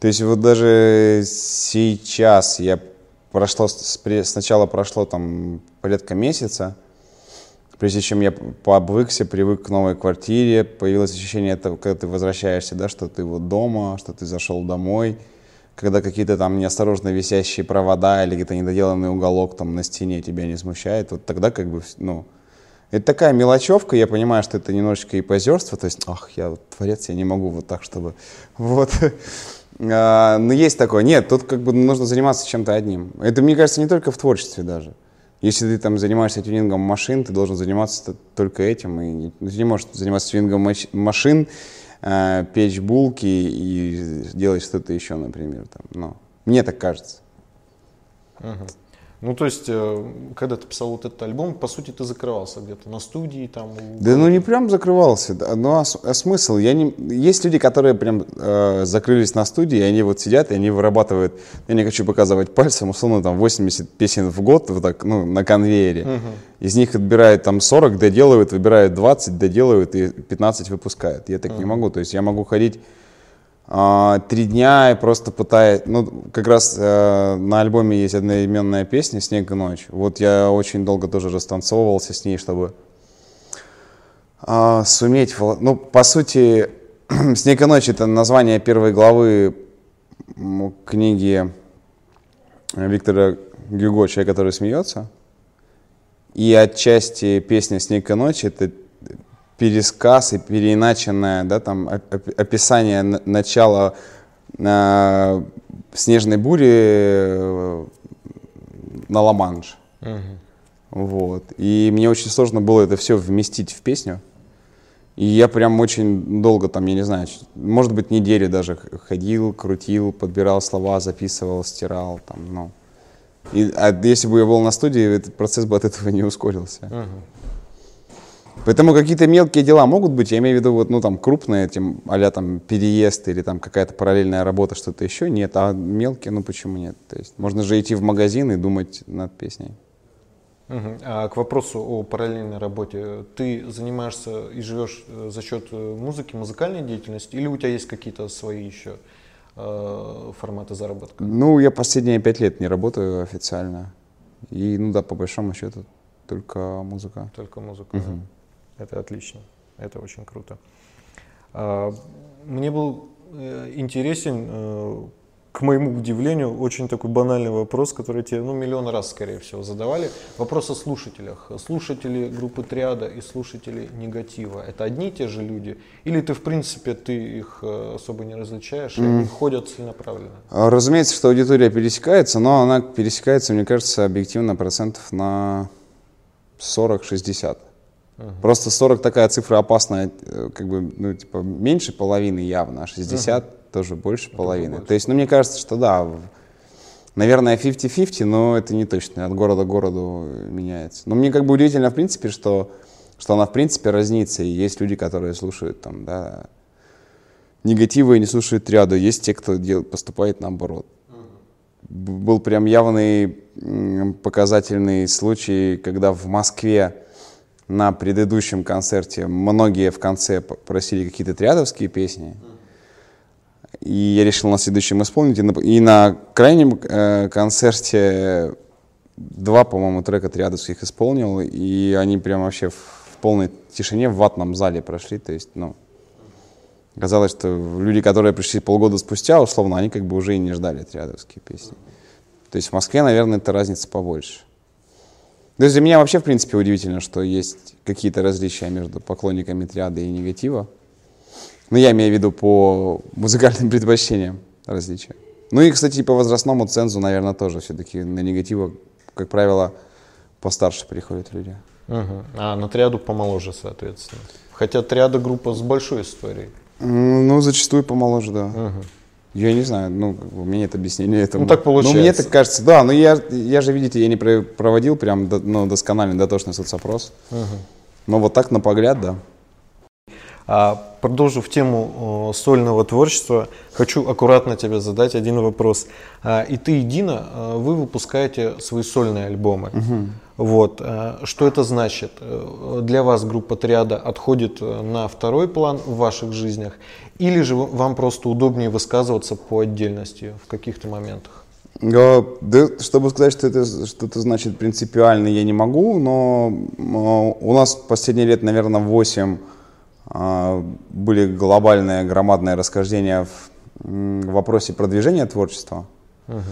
То 0.00 0.06
есть 0.06 0.22
вот 0.22 0.40
даже 0.40 1.22
сейчас 1.26 2.60
я 2.60 2.78
прошло, 3.32 3.68
сначала 3.68 4.66
прошло 4.66 5.04
там 5.04 5.60
порядка 5.80 6.14
месяца, 6.14 6.76
прежде 7.78 8.00
чем 8.00 8.20
я 8.20 8.30
пообвыкся, 8.30 9.24
привык 9.24 9.64
к 9.64 9.68
новой 9.68 9.96
квартире, 9.96 10.64
появилось 10.64 11.12
ощущение 11.12 11.54
этого, 11.54 11.76
когда 11.76 11.98
ты 11.98 12.06
возвращаешься, 12.06 12.74
да, 12.74 12.88
что 12.88 13.08
ты 13.08 13.24
вот 13.24 13.48
дома, 13.48 13.98
что 13.98 14.12
ты 14.12 14.26
зашел 14.26 14.62
домой, 14.62 15.18
когда 15.76 16.00
какие-то 16.00 16.36
там 16.36 16.58
неосторожно 16.58 17.10
висящие 17.10 17.64
провода 17.64 18.24
или 18.24 18.34
где-то 18.34 18.54
недоделанный 18.54 19.10
уголок 19.10 19.56
там 19.56 19.74
на 19.74 19.84
стене 19.84 20.22
тебя 20.22 20.46
не 20.46 20.56
смущает, 20.56 21.12
вот 21.12 21.26
тогда 21.26 21.50
как 21.50 21.68
бы, 21.68 21.82
ну, 21.98 22.24
это 22.90 23.04
такая 23.04 23.32
мелочевка, 23.32 23.94
я 23.94 24.06
понимаю, 24.06 24.42
что 24.42 24.56
это 24.56 24.72
немножечко 24.72 25.16
и 25.18 25.20
позерство, 25.20 25.76
то 25.76 25.84
есть, 25.84 26.02
ах, 26.06 26.30
я 26.36 26.50
вот 26.50 26.68
творец, 26.70 27.08
я 27.08 27.14
не 27.14 27.24
могу 27.24 27.50
вот 27.50 27.66
так, 27.66 27.82
чтобы, 27.82 28.14
вот. 28.56 28.90
А, 29.78 30.38
но 30.38 30.54
есть 30.54 30.78
такое. 30.78 31.02
Нет, 31.02 31.28
тут 31.28 31.42
как 31.42 31.60
бы 31.60 31.72
нужно 31.74 32.06
заниматься 32.06 32.46
чем-то 32.48 32.72
одним. 32.72 33.12
Это, 33.20 33.42
мне 33.42 33.54
кажется, 33.54 33.80
не 33.80 33.86
только 33.86 34.10
в 34.10 34.16
творчестве 34.16 34.62
даже. 34.64 34.94
Если 35.42 35.66
ты 35.66 35.78
там 35.78 35.98
занимаешься 35.98 36.40
тюнингом 36.40 36.80
машин, 36.80 37.24
ты 37.24 37.32
должен 37.32 37.56
заниматься 37.56 38.16
только 38.34 38.62
этим. 38.62 39.00
И 39.02 39.30
ты 39.38 39.56
не 39.58 39.64
можешь 39.64 39.86
заниматься 39.92 40.30
тюнингом 40.30 40.74
машин 40.92 41.46
э, 42.02 42.44
печь 42.54 42.80
булки 42.80 43.26
и 43.26 44.24
делать 44.34 44.62
что-то 44.62 44.92
еще, 44.92 45.16
например. 45.16 45.66
Там, 45.68 45.82
ну, 45.92 46.16
мне 46.44 46.62
так 46.62 46.78
кажется. 46.78 47.22
Угу. 48.40 48.66
Ну, 49.22 49.34
то 49.34 49.46
есть, 49.46 49.64
э, 49.68 50.04
когда 50.34 50.56
ты 50.56 50.66
писал 50.66 50.90
вот 50.90 51.06
этот 51.06 51.22
альбом, 51.22 51.54
по 51.54 51.68
сути, 51.68 51.90
ты 51.90 52.04
закрывался 52.04 52.60
где-то 52.60 52.90
на 52.90 53.00
студии 53.00 53.46
там? 53.52 53.70
Да, 53.98 54.14
ну 54.14 54.28
не 54.28 54.40
прям 54.40 54.68
закрывался. 54.68 55.34
Ну, 55.56 55.70
а, 55.70 55.84
а 56.02 56.14
смысл? 56.14 56.58
Я 56.58 56.74
не... 56.74 56.94
Есть 56.98 57.44
люди, 57.44 57.58
которые 57.58 57.94
прям 57.94 58.26
э, 58.36 58.84
закрылись 58.84 59.34
на 59.34 59.46
студии, 59.46 59.78
и 59.78 59.82
они 59.82 60.02
вот 60.02 60.20
сидят, 60.20 60.50
и 60.50 60.54
они 60.54 60.70
вырабатывают, 60.70 61.32
я 61.66 61.74
не 61.74 61.84
хочу 61.84 62.04
показывать 62.04 62.54
пальцем, 62.54 62.90
условно, 62.90 63.22
там 63.22 63.38
80 63.38 63.88
песен 63.88 64.28
в 64.28 64.40
год, 64.42 64.68
вот 64.68 64.82
так, 64.82 65.02
ну, 65.02 65.24
на 65.24 65.44
конвейере. 65.44 66.02
Угу. 66.02 66.66
Из 66.66 66.76
них 66.76 66.94
отбирают 66.94 67.42
там 67.42 67.62
40, 67.62 67.98
доделывают, 67.98 68.52
выбирают 68.52 68.92
20, 68.92 69.38
доделывают 69.38 69.94
и 69.94 70.08
15 70.08 70.68
выпускают. 70.68 71.30
Я 71.30 71.38
так 71.38 71.52
угу. 71.52 71.60
не 71.60 71.64
могу. 71.64 71.88
То 71.88 72.00
есть 72.00 72.12
я 72.12 72.20
могу 72.20 72.44
ходить 72.44 72.78
три 73.68 74.46
дня 74.46 74.92
и 74.92 74.94
просто 74.94 75.32
пытаясь... 75.32 75.82
Ну, 75.86 76.06
как 76.32 76.46
раз 76.46 76.76
э, 76.78 77.36
на 77.36 77.60
альбоме 77.60 78.00
есть 78.00 78.14
одноименная 78.14 78.84
песня 78.84 79.20
«Снег 79.20 79.50
и 79.50 79.54
ночь». 79.54 79.86
Вот 79.88 80.20
я 80.20 80.52
очень 80.52 80.84
долго 80.84 81.08
тоже 81.08 81.30
растанцовывался 81.30 82.14
с 82.14 82.24
ней, 82.24 82.36
чтобы 82.36 82.74
э, 84.46 84.82
суметь... 84.86 85.34
Ну, 85.38 85.74
по 85.74 86.04
сути, 86.04 86.70
«Снег 87.34 87.60
и 87.60 87.64
ночь»— 87.66 87.88
это 87.88 88.06
название 88.06 88.60
первой 88.60 88.92
главы 88.92 89.56
книги 90.84 91.52
Виктора 92.72 93.36
Гюго 93.68 94.06
«Человек, 94.06 94.28
который 94.28 94.52
смеется». 94.52 95.08
И 96.34 96.54
отчасти 96.54 97.40
песня 97.40 97.80
«Снег 97.80 98.08
и 98.10 98.14
ночь»— 98.14 98.44
это 98.44 98.70
пересказ 99.58 100.32
и 100.32 100.38
переиначенное, 100.38 101.44
да, 101.44 101.60
там 101.60 101.88
описание 101.88 103.02
начала 103.02 103.94
э, 104.58 105.42
снежной 105.94 106.36
бури 106.36 106.68
э, 106.68 107.86
на 109.08 109.20
Ла-Манш. 109.22 109.78
Угу. 110.02 110.20
Вот. 110.90 111.44
И 111.56 111.90
мне 111.92 112.08
очень 112.10 112.30
сложно 112.30 112.60
было 112.60 112.82
это 112.82 112.96
все 112.96 113.16
вместить 113.16 113.72
в 113.72 113.80
песню. 113.82 114.20
И 115.16 115.24
я 115.24 115.48
прям 115.48 115.80
очень 115.80 116.42
долго 116.42 116.68
там, 116.68 116.84
я 116.86 116.94
не 116.94 117.02
знаю, 117.02 117.26
может 117.54 117.92
быть, 117.92 118.10
неделю 118.10 118.50
даже 118.50 118.78
ходил, 119.08 119.54
крутил, 119.54 120.12
подбирал 120.12 120.60
слова, 120.60 121.00
записывал, 121.00 121.64
стирал. 121.64 122.20
Там, 122.26 122.38
ну. 122.52 122.70
И, 123.52 123.72
а 123.76 123.98
если 124.02 124.28
бы 124.28 124.40
я 124.40 124.44
был 124.44 124.60
на 124.60 124.70
студии, 124.70 125.16
этот 125.16 125.34
процесс 125.34 125.64
бы 125.64 125.76
от 125.76 125.86
этого 125.86 126.10
не 126.10 126.22
ускорился. 126.22 126.86
Угу. 126.86 127.35
Поэтому 128.64 128.94
какие-то 128.94 129.26
мелкие 129.26 129.62
дела 129.62 129.86
могут 129.86 130.12
быть, 130.12 130.32
я 130.32 130.38
имею 130.38 130.56
в 130.56 130.60
виду 130.60 130.72
вот, 130.72 130.90
ну, 130.90 131.00
там, 131.00 131.18
крупные, 131.18 131.68
тем, 131.68 132.00
а 132.08 132.30
там 132.30 132.58
переезд 132.58 133.28
или 133.28 133.42
там 133.42 133.60
какая-то 133.60 133.94
параллельная 133.94 134.42
работа, 134.42 134.74
что-то 134.74 135.04
еще, 135.04 135.30
нет, 135.30 135.52
а 135.54 135.72
мелкие, 135.72 136.32
ну 136.32 136.42
почему 136.42 136.76
нет? 136.76 136.96
То 137.08 137.16
есть 137.16 137.38
можно 137.38 137.62
же 137.62 137.78
идти 137.78 137.94
в 137.94 138.02
магазин 138.02 138.50
и 138.50 138.56
думать 138.56 139.04
над 139.06 139.32
песней. 139.38 139.72
Угу. 140.68 140.98
А 141.04 141.28
к 141.28 141.36
вопросу 141.36 141.80
о 141.80 142.02
параллельной 142.02 142.58
работе, 142.58 143.24
ты 143.36 143.70
занимаешься 143.70 144.48
и 144.48 144.60
живешь 144.62 145.04
э, 145.06 145.30
за 145.32 145.42
счет 145.42 145.68
э, 145.70 145.96
музыки, 145.96 146.34
музыкальной 146.34 146.82
деятельности, 146.82 147.36
или 147.36 147.46
у 147.46 147.56
тебя 147.56 147.68
есть 147.68 147.86
какие-то 147.86 148.26
свои 148.28 148.64
еще 148.64 148.96
э, 149.54 150.32
форматы 150.36 150.74
заработка? 150.74 151.22
Ну, 151.22 151.60
я 151.60 151.70
последние 151.70 152.18
пять 152.18 152.40
лет 152.40 152.58
не 152.58 152.66
работаю 152.66 153.22
официально. 153.22 153.94
И, 154.50 154.76
ну 154.76 154.92
да, 154.92 155.02
по 155.02 155.14
большому 155.14 155.54
счету, 155.54 155.84
только 156.26 156.58
музыка. 156.82 157.30
Только 157.36 157.60
музыка, 157.60 157.94
угу. 157.94 158.04
да. 158.04 158.35
Это 158.78 159.00
отлично, 159.00 159.40
это 159.78 159.98
очень 159.98 160.24
круто. 160.24 160.58
А, 161.52 161.92
мне 162.44 162.70
был 162.70 163.08
э, 163.32 163.72
интересен, 163.76 164.46
э, 164.48 165.06
к 165.52 165.62
моему 165.62 165.98
удивлению, 165.98 166.58
очень 166.60 166.86
такой 166.86 167.08
банальный 167.10 167.48
вопрос, 167.48 167.94
который 167.94 168.22
тебе 168.22 168.42
ну, 168.42 168.52
миллион 168.52 168.88
раз, 168.88 169.10
скорее 169.10 169.38
всего, 169.38 169.62
задавали. 169.62 170.10
Вопрос 170.36 170.68
о 170.68 170.74
слушателях. 170.74 171.50
Слушатели 171.58 172.28
группы 172.28 172.62
Триада 172.62 173.06
и 173.06 173.22
слушатели 173.22 173.88
Негатива– 173.96 174.62
это 174.68 174.84
одни 174.84 175.08
и 175.08 175.10
те 175.10 175.28
же 175.28 175.42
люди? 175.42 175.78
Или 176.04 176.20
ты, 176.20 176.34
в 176.34 176.42
принципе, 176.42 176.92
ты 176.92 177.38
их 177.38 177.60
э, 177.62 177.94
особо 177.94 178.26
не 178.26 178.34
различаешь, 178.34 178.98
и 178.98 179.00
mm. 179.00 179.18
они 179.18 179.26
ходят 179.26 179.70
целенаправленно? 179.70 180.36
А, 180.50 180.68
разумеется, 180.68 181.14
что 181.14 181.28
аудитория 181.28 181.70
пересекается, 181.70 182.38
но 182.38 182.60
она 182.60 182.82
пересекается, 182.82 183.54
мне 183.54 183.64
кажется, 183.64 184.04
объективно 184.04 184.56
процентов 184.56 185.10
на 185.10 185.70
40-60. 186.58 187.56
Угу. 188.18 188.30
Просто 188.42 188.70
40 188.70 189.02
такая 189.02 189.28
цифра 189.28 189.58
опасная, 189.58 190.10
э, 190.22 190.50
как 190.54 190.68
бы, 190.68 190.92
ну, 190.96 191.14
типа, 191.14 191.38
меньше 191.38 191.92
половины 191.92 192.40
явно, 192.40 192.84
а 192.84 192.86
60 192.86 193.44
угу. 193.44 193.50
тоже 193.72 193.94
больше 193.94 194.28
это 194.28 194.36
половины. 194.36 194.76
Больше. 194.76 194.86
То 194.86 194.94
есть, 194.94 195.08
ну, 195.08 195.14
мне 195.14 195.26
кажется, 195.26 195.58
что 195.58 195.76
да, 195.76 196.06
наверное, 197.14 197.56
50-50, 197.56 198.24
но 198.24 198.56
это 198.56 198.74
не 198.74 198.86
точно, 198.86 199.26
от 199.26 199.34
города 199.34 199.64
к 199.64 199.66
городу 199.66 200.28
меняется. 200.48 201.02
Но 201.06 201.14
мне 201.14 201.30
как 201.30 201.44
бы 201.44 201.54
удивительно, 201.54 201.90
в 201.90 201.94
принципе, 201.94 202.30
что, 202.30 202.70
что 203.18 203.34
она, 203.34 203.46
в 203.46 203.52
принципе, 203.52 203.90
разнится, 203.90 204.42
и 204.42 204.48
есть 204.48 204.80
люди, 204.80 204.96
которые 204.96 205.34
слушают, 205.34 205.82
там, 205.82 206.04
да, 206.04 206.44
негативы 207.64 208.16
и 208.16 208.20
не 208.20 208.26
слушают 208.26 208.70
ряду, 208.70 208.94
есть 208.94 209.22
те, 209.22 209.34
кто 209.34 209.56
дел, 209.56 209.82
поступает 209.82 210.40
наоборот. 210.40 210.86
Был 211.88 212.40
прям 212.40 212.64
явный 212.64 213.28
показательный 214.22 215.06
случай, 215.06 215.76
когда 215.76 216.12
в 216.12 216.26
Москве 216.26 217.05
на 217.68 217.92
предыдущем 217.92 218.64
концерте 218.64 219.26
многие 219.26 219.90
в 219.90 219.98
конце 219.98 220.40
просили 220.40 221.08
какие-то 221.08 221.34
триадовские 221.34 221.88
песни. 221.88 222.36
И 223.80 223.92
я 223.92 224.24
решил 224.24 224.50
на 224.50 224.58
следующем 224.58 225.02
исполнить. 225.02 225.38
И 225.38 225.42
на, 225.42 225.52
и 225.60 225.80
на 225.80 226.16
крайнем 226.34 226.78
э, 226.82 227.28
концерте 227.28 228.54
два, 229.16 229.64
по-моему, 229.64 230.02
трека 230.02 230.28
триадовских 230.28 230.82
исполнил. 230.82 231.40
И 231.40 231.92
они 231.94 232.18
прям 232.18 232.42
вообще 232.42 232.68
в, 232.68 232.74
в 232.74 233.16
полной 233.20 233.50
тишине 233.72 234.08
в 234.08 234.16
ватном 234.16 234.54
зале 234.54 234.80
прошли. 234.80 235.18
То 235.18 235.32
есть, 235.32 235.50
ну, 235.54 235.74
казалось, 236.98 237.32
что 237.32 237.48
люди, 237.80 238.00
которые 238.00 238.32
пришли 238.32 238.60
полгода 238.60 238.96
спустя, 238.98 239.40
условно, 239.42 239.76
они 239.76 239.90
как 239.90 240.04
бы 240.04 240.16
уже 240.16 240.36
и 240.36 240.38
не 240.38 240.52
ждали 240.52 240.82
триадовские 240.82 241.42
песни. 241.44 241.76
То 242.50 242.56
есть 242.56 242.68
в 242.68 242.72
Москве, 242.72 243.02
наверное, 243.02 243.38
эта 243.38 243.52
разница 243.52 243.88
побольше. 243.88 244.40
То 245.56 245.64
есть 245.64 245.74
для 245.74 245.80
меня 245.80 245.98
вообще, 245.98 246.18
в 246.18 246.24
принципе, 246.24 246.56
удивительно, 246.56 247.00
что 247.00 247.22
есть 247.22 247.74
какие-то 247.84 248.22
различия 248.22 248.68
между 248.68 249.00
поклонниками 249.00 249.64
триады 249.64 250.04
и 250.04 250.10
негатива. 250.10 250.68
Ну, 251.70 251.78
я 251.78 251.92
имею 251.92 252.10
в 252.10 252.14
виду 252.14 252.30
по 252.30 253.00
музыкальным 253.14 253.70
предпочтениям 253.70 254.38
различия. 254.66 255.14
Ну 255.50 255.62
и, 255.62 255.70
кстати, 255.70 256.02
по 256.02 256.14
возрастному 256.14 256.66
цензу, 256.66 257.00
наверное, 257.00 257.32
тоже 257.32 257.60
все-таки 257.60 258.02
на 258.02 258.20
негатива, 258.20 258.72
как 259.14 259.28
правило, 259.28 259.72
постарше 260.40 260.86
приходят 260.86 261.32
люди. 261.32 261.56
Угу. 261.88 262.24
А 262.36 262.56
на 262.56 262.68
триаду 262.68 262.98
помоложе, 262.98 263.52
соответственно. 263.52 264.20
Хотя 264.52 264.82
триада 264.82 265.18
группа 265.18 265.54
с 265.54 265.62
большой 265.62 266.02
историей. 266.02 266.50
Ну, 266.80 267.40
зачастую 267.40 267.82
помоложе, 267.82 268.32
да. 268.32 268.46
Угу. 268.46 268.84
Я 269.36 269.52
не 269.52 269.62
знаю, 269.62 269.90
ну, 269.90 270.16
у 270.32 270.44
меня 270.44 270.60
нет 270.60 270.74
объяснения 270.74 271.20
этому. 271.20 271.44
Ну, 271.44 271.48
так 271.48 271.62
получается. 271.62 271.96
Ну, 271.98 272.02
мне 272.02 272.12
так 272.14 272.28
кажется, 272.30 272.62
да, 272.62 272.82
но 272.82 272.92
я, 272.92 273.20
я 273.30 273.60
же, 273.60 273.70
видите, 273.72 274.00
я 274.00 274.08
не 274.08 274.16
проводил 274.16 274.96
прям 274.96 275.28
ну, 275.28 275.66
доскональный, 275.66 276.16
дотошный 276.16 276.54
соцопрос. 276.54 277.12
Угу. 277.30 277.38
Но 278.06 278.18
вот 278.18 278.32
так 278.32 278.50
на 278.50 278.60
погляд, 278.60 278.98
да. 279.00 279.16
А, 280.46 280.82
продолжив 281.02 281.50
тему 281.50 282.32
сольного 282.34 282.84
творчества, 282.86 283.48
хочу 283.72 284.08
аккуратно 284.08 284.56
тебе 284.56 284.80
задать 284.80 285.14
один 285.14 285.40
вопрос. 285.40 285.86
А, 286.22 286.40
и 286.42 286.56
ты, 286.56 286.80
и 286.80 286.82
Дина, 286.82 287.26
а, 287.30 287.58
вы 287.58 287.74
выпускаете 287.74 288.54
свои 288.58 288.82
сольные 288.82 289.26
альбомы. 289.26 289.68
Угу. 289.68 290.08
Вот. 290.36 290.80
А, 290.82 291.20
что 291.24 291.46
это 291.46 291.62
значит? 291.62 292.12
Э, 292.20 292.80
для 292.82 293.02
вас 293.02 293.24
группа 293.24 293.56
Триада 293.56 293.96
отходит 293.96 294.58
э, 294.60 294.82
на 294.82 295.08
второй 295.08 295.48
план 295.48 295.78
в 295.78 295.96
ваших 295.96 296.32
жизнях? 296.32 296.74
Или 297.18 297.40
же 297.40 297.54
вам 297.54 297.94
просто 297.94 298.28
удобнее 298.28 298.68
высказываться 298.68 299.36
по 299.36 299.60
отдельности 299.60 300.34
в 300.44 300.48
каких-то 300.48 300.88
моментах? 300.88 301.44
Да, 301.80 302.24
чтобы 302.80 303.10
сказать, 303.10 303.32
что 303.32 303.46
это 303.48 303.86
что-то 303.86 304.20
значит 304.20 304.58
принципиально, 304.58 305.28
я 305.28 305.44
не 305.44 305.52
могу, 305.52 305.98
но 305.98 306.48
у 307.38 307.52
нас 307.52 307.74
последние 307.74 308.26
лет, 308.26 308.42
наверное, 308.42 308.80
8 308.80 309.36
а, 310.06 310.64
были 310.88 311.26
глобальные, 311.26 312.04
громадные 312.04 312.54
расхождения 312.54 313.24
в, 313.24 313.50
в 313.80 314.32
вопросе 314.32 314.72
продвижения 314.72 315.26
творчества. 315.26 315.86
Uh-huh. 316.28 316.42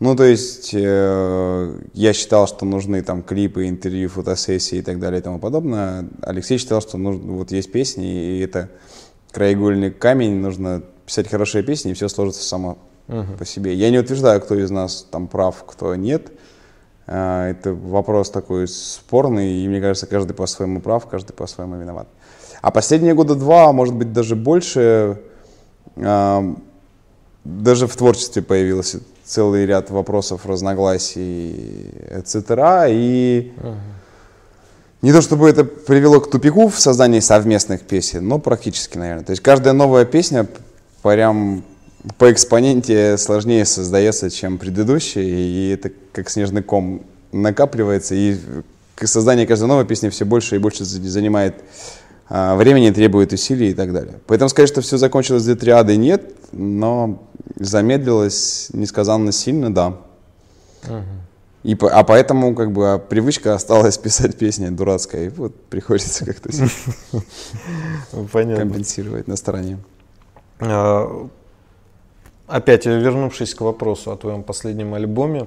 Ну, 0.00 0.16
то 0.16 0.24
есть 0.24 0.70
э, 0.72 1.74
я 1.92 2.12
считал, 2.14 2.48
что 2.48 2.64
нужны 2.64 3.02
там 3.02 3.22
клипы, 3.22 3.68
интервью, 3.68 4.08
фотосессии 4.08 4.78
и 4.78 4.82
так 4.82 4.98
далее 4.98 5.20
и 5.20 5.22
тому 5.22 5.38
подобное. 5.38 6.08
Алексей 6.22 6.56
считал, 6.56 6.80
что 6.80 6.96
нужно, 6.96 7.32
вот 7.32 7.52
есть 7.52 7.70
песни, 7.70 8.38
и 8.38 8.40
это 8.40 8.70
краеугольный 9.30 9.90
камень, 9.90 10.40
нужно 10.40 10.82
писать 11.04 11.28
хорошие 11.28 11.62
песни, 11.62 11.90
и 11.90 11.94
все 11.94 12.08
сложится 12.08 12.42
само 12.42 12.78
uh-huh. 13.08 13.36
по 13.36 13.44
себе. 13.44 13.74
Я 13.74 13.90
не 13.90 13.98
утверждаю, 13.98 14.40
кто 14.40 14.54
из 14.54 14.70
нас 14.70 15.06
там 15.10 15.28
прав, 15.28 15.64
кто 15.66 15.94
нет. 15.94 16.32
Э, 17.06 17.50
это 17.50 17.74
вопрос 17.74 18.30
такой 18.30 18.68
спорный, 18.68 19.52
и 19.52 19.68
мне 19.68 19.82
кажется, 19.82 20.06
каждый 20.06 20.32
по-своему 20.32 20.80
прав, 20.80 21.06
каждый 21.08 21.34
по-своему 21.34 21.76
виноват. 21.76 22.08
А 22.62 22.70
последние 22.70 23.12
года 23.12 23.34
два, 23.34 23.70
может 23.74 23.94
быть, 23.94 24.14
даже 24.14 24.34
больше, 24.34 25.20
э, 25.96 26.54
даже 27.44 27.86
в 27.86 27.94
творчестве 27.96 28.40
появился 28.40 29.00
целый 29.30 29.64
ряд 29.64 29.90
вопросов, 29.90 30.44
разногласий, 30.44 31.90
etc. 32.10 32.86
И 32.90 33.52
не 35.02 35.12
то 35.12 35.22
чтобы 35.22 35.48
это 35.48 35.64
привело 35.64 36.20
к 36.20 36.28
тупику 36.28 36.68
в 36.68 36.78
создании 36.80 37.20
совместных 37.20 37.82
песен, 37.82 38.26
но 38.26 38.38
практически, 38.40 38.98
наверное. 38.98 39.24
То 39.24 39.30
есть 39.30 39.42
каждая 39.42 39.72
новая 39.72 40.04
песня 40.04 40.48
прям 41.02 41.62
по 42.18 42.32
экспоненте 42.32 43.16
сложнее 43.18 43.64
создается, 43.64 44.30
чем 44.30 44.58
предыдущая, 44.58 45.22
и 45.22 45.70
это 45.70 45.92
как 46.12 46.28
снежный 46.28 46.62
ком 46.62 47.02
накапливается, 47.30 48.16
и 48.16 48.36
создание 49.04 49.46
каждой 49.46 49.68
новой 49.68 49.86
песни 49.86 50.08
все 50.08 50.24
больше 50.24 50.56
и 50.56 50.58
больше 50.58 50.84
занимает 50.84 51.54
времени, 52.30 52.90
требует 52.90 53.32
усилий 53.32 53.70
и 53.70 53.74
так 53.74 53.92
далее. 53.92 54.20
Поэтому 54.26 54.48
сказать, 54.48 54.68
что 54.70 54.80
все 54.80 54.96
закончилось 54.96 55.44
для 55.44 55.56
триады, 55.56 55.96
нет. 55.96 56.32
но 56.52 57.22
замедлилось 57.56 58.68
несказанно 58.72 59.32
сильно, 59.32 59.74
да. 59.74 59.96
И, 61.62 61.74
по- 61.74 61.90
а 61.90 62.04
поэтому 62.04 62.54
как 62.54 62.72
бы 62.72 62.92
а 62.92 62.98
привычка 62.98 63.54
осталась 63.54 63.98
писать 64.04 64.38
песни 64.38 64.68
дурацкая, 64.70 65.26
и 65.26 65.28
вот 65.28 65.54
приходится 65.64 66.24
как-то 66.24 66.50
Понятно. 68.32 68.56
компенсировать 68.64 69.28
на 69.28 69.36
стороне. 69.36 69.78
А, 70.60 71.28
Опять 72.46 72.86
вернувшись 72.86 73.54
к 73.54 73.60
вопросу 73.60 74.10
о 74.10 74.16
твоем 74.16 74.42
последнем 74.42 74.94
альбоме, 74.94 75.46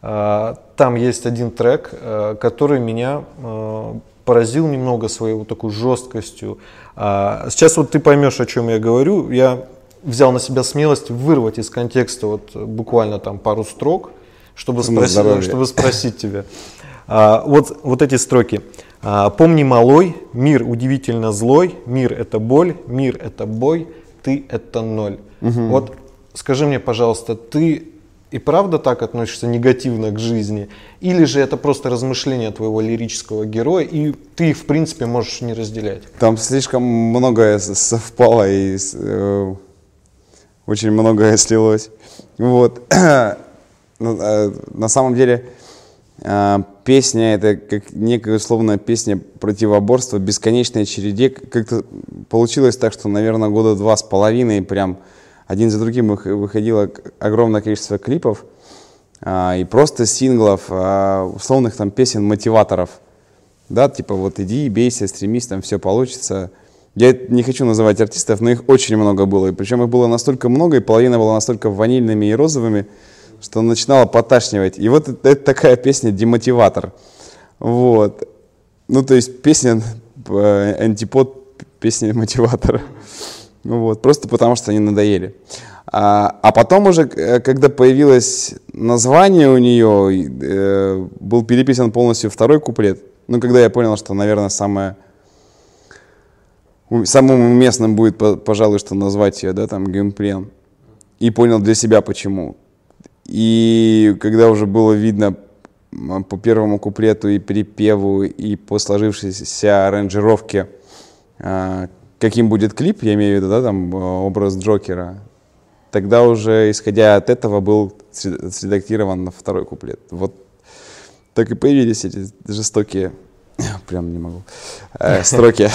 а, 0.00 0.54
там 0.76 0.94
есть 0.94 1.26
один 1.26 1.50
трек, 1.50 1.90
а, 1.92 2.36
который 2.36 2.78
меня 2.80 3.24
а, 3.42 3.98
поразил 4.28 4.68
немного 4.68 5.08
своей 5.08 5.34
вот 5.34 5.48
такой 5.48 5.70
жесткостью. 5.70 6.58
А, 6.96 7.46
Сейчас 7.48 7.78
вот 7.78 7.90
ты 7.90 7.98
поймешь, 7.98 8.38
о 8.40 8.44
чем 8.44 8.68
я 8.68 8.78
говорю. 8.78 9.30
Я 9.30 9.64
взял 10.02 10.32
на 10.32 10.38
себя 10.38 10.62
смелость 10.62 11.08
вырвать 11.10 11.58
из 11.58 11.70
контекста 11.70 12.26
вот 12.26 12.54
буквально 12.54 13.18
там 13.20 13.38
пару 13.38 13.64
строк, 13.64 14.10
чтобы 14.54 14.82
спросить, 14.82 15.14
чтобы 15.44 15.64
спросить 15.66 16.18
тебя. 16.18 16.44
А, 17.06 17.42
Вот, 17.46 17.78
вот 17.82 18.02
эти 18.02 18.16
строки. 18.16 18.60
А, 19.02 19.30
Помни, 19.30 19.62
малой, 19.62 20.14
мир 20.34 20.62
удивительно 20.62 21.32
злой, 21.32 21.74
мир 21.86 22.12
это 22.12 22.38
боль, 22.38 22.76
мир 22.86 23.16
это 23.24 23.46
бой, 23.46 23.88
ты 24.22 24.44
это 24.50 24.82
ноль. 24.82 25.20
Вот 25.70 25.92
скажи 26.34 26.66
мне, 26.66 26.78
пожалуйста, 26.78 27.34
ты 27.34 27.92
и 28.30 28.38
правда 28.38 28.78
так 28.78 29.02
относишься 29.02 29.46
негативно 29.46 30.10
к 30.10 30.18
жизни? 30.18 30.68
Или 31.00 31.24
же 31.24 31.40
это 31.40 31.56
просто 31.56 31.90
размышления 31.90 32.50
твоего 32.50 32.80
лирического 32.80 33.44
героя, 33.44 33.84
и 33.84 34.12
ты 34.12 34.50
их, 34.50 34.58
в 34.58 34.64
принципе, 34.66 35.06
можешь 35.06 35.40
не 35.40 35.54
разделять? 35.54 36.02
Там 36.18 36.36
слишком 36.36 36.82
многое 36.82 37.58
совпало 37.58 38.48
и 38.48 38.76
э, 38.94 39.54
очень 40.66 40.90
многое 40.90 41.36
слилось. 41.36 41.90
Вот. 42.38 42.82
Ну, 44.00 44.16
э, 44.16 44.52
на 44.74 44.86
самом 44.86 45.16
деле 45.16 45.46
э, 46.22 46.58
песня 46.84 47.34
это 47.34 47.56
как 47.56 47.90
некая 47.90 48.36
условная 48.36 48.78
песня 48.78 49.18
противоборства, 49.18 50.18
бесконечной 50.18 50.86
череде. 50.86 51.30
Как-то 51.30 51.82
получилось 52.28 52.76
так, 52.76 52.92
что, 52.92 53.08
наверное, 53.08 53.48
года 53.48 53.74
два 53.74 53.96
с 53.96 54.04
половиной 54.04 54.62
прям 54.62 54.98
один 55.48 55.70
за 55.70 55.80
другим 55.80 56.12
вых- 56.12 56.32
выходило 56.34 56.88
огромное 57.18 57.62
количество 57.62 57.98
клипов 57.98 58.44
а, 59.22 59.56
и 59.56 59.64
просто 59.64 60.06
синглов, 60.06 60.66
а, 60.68 61.24
условных 61.24 61.74
там 61.74 61.90
песен 61.90 62.22
мотиваторов. 62.22 63.00
Да, 63.70 63.88
типа 63.88 64.14
вот 64.14 64.38
иди, 64.38 64.68
бейся, 64.68 65.08
стремись, 65.08 65.46
там 65.46 65.62
все 65.62 65.78
получится. 65.78 66.50
Я 66.94 67.12
не 67.12 67.42
хочу 67.42 67.64
называть 67.64 68.00
артистов, 68.00 68.40
но 68.40 68.50
их 68.50 68.64
очень 68.68 68.96
много 68.96 69.24
было. 69.24 69.48
И 69.48 69.52
причем 69.52 69.82
их 69.82 69.88
было 69.88 70.06
настолько 70.06 70.48
много, 70.48 70.76
и 70.76 70.80
половина 70.80 71.18
была 71.18 71.34
настолько 71.34 71.70
ванильными 71.70 72.26
и 72.26 72.34
розовыми, 72.34 72.86
что 73.40 73.62
начинало 73.62 74.06
поташнивать. 74.06 74.78
И 74.78 74.88
вот 74.88 75.08
это, 75.08 75.28
это 75.28 75.44
такая 75.44 75.76
песня 75.76 76.10
«Демотиватор». 76.10 76.92
Вот. 77.58 78.28
Ну, 78.88 79.02
то 79.02 79.14
есть 79.14 79.42
песня 79.42 79.82
э, 80.28 80.76
антипод 80.78 81.66
песни 81.78 82.12
«Мотиватора». 82.12 82.82
Ну 83.64 83.80
Вот, 83.80 84.02
просто 84.02 84.28
потому 84.28 84.56
что 84.56 84.70
они 84.70 84.80
надоели. 84.80 85.34
А, 85.90 86.38
а 86.42 86.52
потом 86.52 86.86
уже, 86.86 87.02
э, 87.02 87.40
когда 87.40 87.68
появилось 87.68 88.54
название 88.72 89.48
у 89.50 89.58
нее, 89.58 90.28
э, 90.42 91.06
был 91.20 91.44
переписан 91.44 91.92
полностью 91.92 92.30
второй 92.30 92.60
куплет. 92.60 93.02
Ну, 93.26 93.40
когда 93.40 93.60
я 93.60 93.70
понял, 93.70 93.96
что, 93.96 94.14
наверное, 94.14 94.48
самое, 94.50 94.96
самым 97.04 97.40
уместным 97.52 97.96
будет, 97.96 98.18
по- 98.18 98.36
пожалуй, 98.36 98.78
что 98.78 98.94
назвать 98.94 99.42
ее, 99.42 99.52
да, 99.52 99.66
там, 99.66 99.86
геймплеем. 99.86 100.50
И 101.20 101.30
понял 101.30 101.58
для 101.58 101.74
себя, 101.74 102.00
почему. 102.00 102.56
И 103.26 104.16
когда 104.20 104.50
уже 104.50 104.66
было 104.66 104.92
видно 104.92 105.36
м, 105.92 106.22
по 106.24 106.36
первому 106.36 106.78
куплету 106.78 107.28
и 107.28 107.38
припеву, 107.38 108.22
и 108.22 108.56
по 108.56 108.78
сложившейся 108.78 109.88
аранжировке, 109.88 110.68
а, 111.38 111.88
каким 112.18 112.48
будет 112.48 112.74
клип, 112.74 113.02
я 113.02 113.14
имею 113.14 113.34
в 113.38 113.42
виду, 113.42 113.48
да, 113.50 113.62
там, 113.62 113.94
э, 113.94 113.98
образ 113.98 114.56
Джокера, 114.56 115.18
тогда 115.90 116.22
уже, 116.22 116.70
исходя 116.70 117.16
от 117.16 117.30
этого, 117.30 117.60
был 117.60 117.92
сред- 118.12 118.50
средактирован 118.52 119.24
на 119.24 119.30
второй 119.30 119.64
куплет. 119.64 120.00
Вот 120.10 120.34
так 121.34 121.50
и 121.50 121.54
появились 121.54 122.04
эти 122.04 122.26
жестокие, 122.46 123.12
прям 123.88 124.12
не 124.12 124.18
могу, 124.18 124.42
э, 124.98 125.22
строки. 125.24 125.70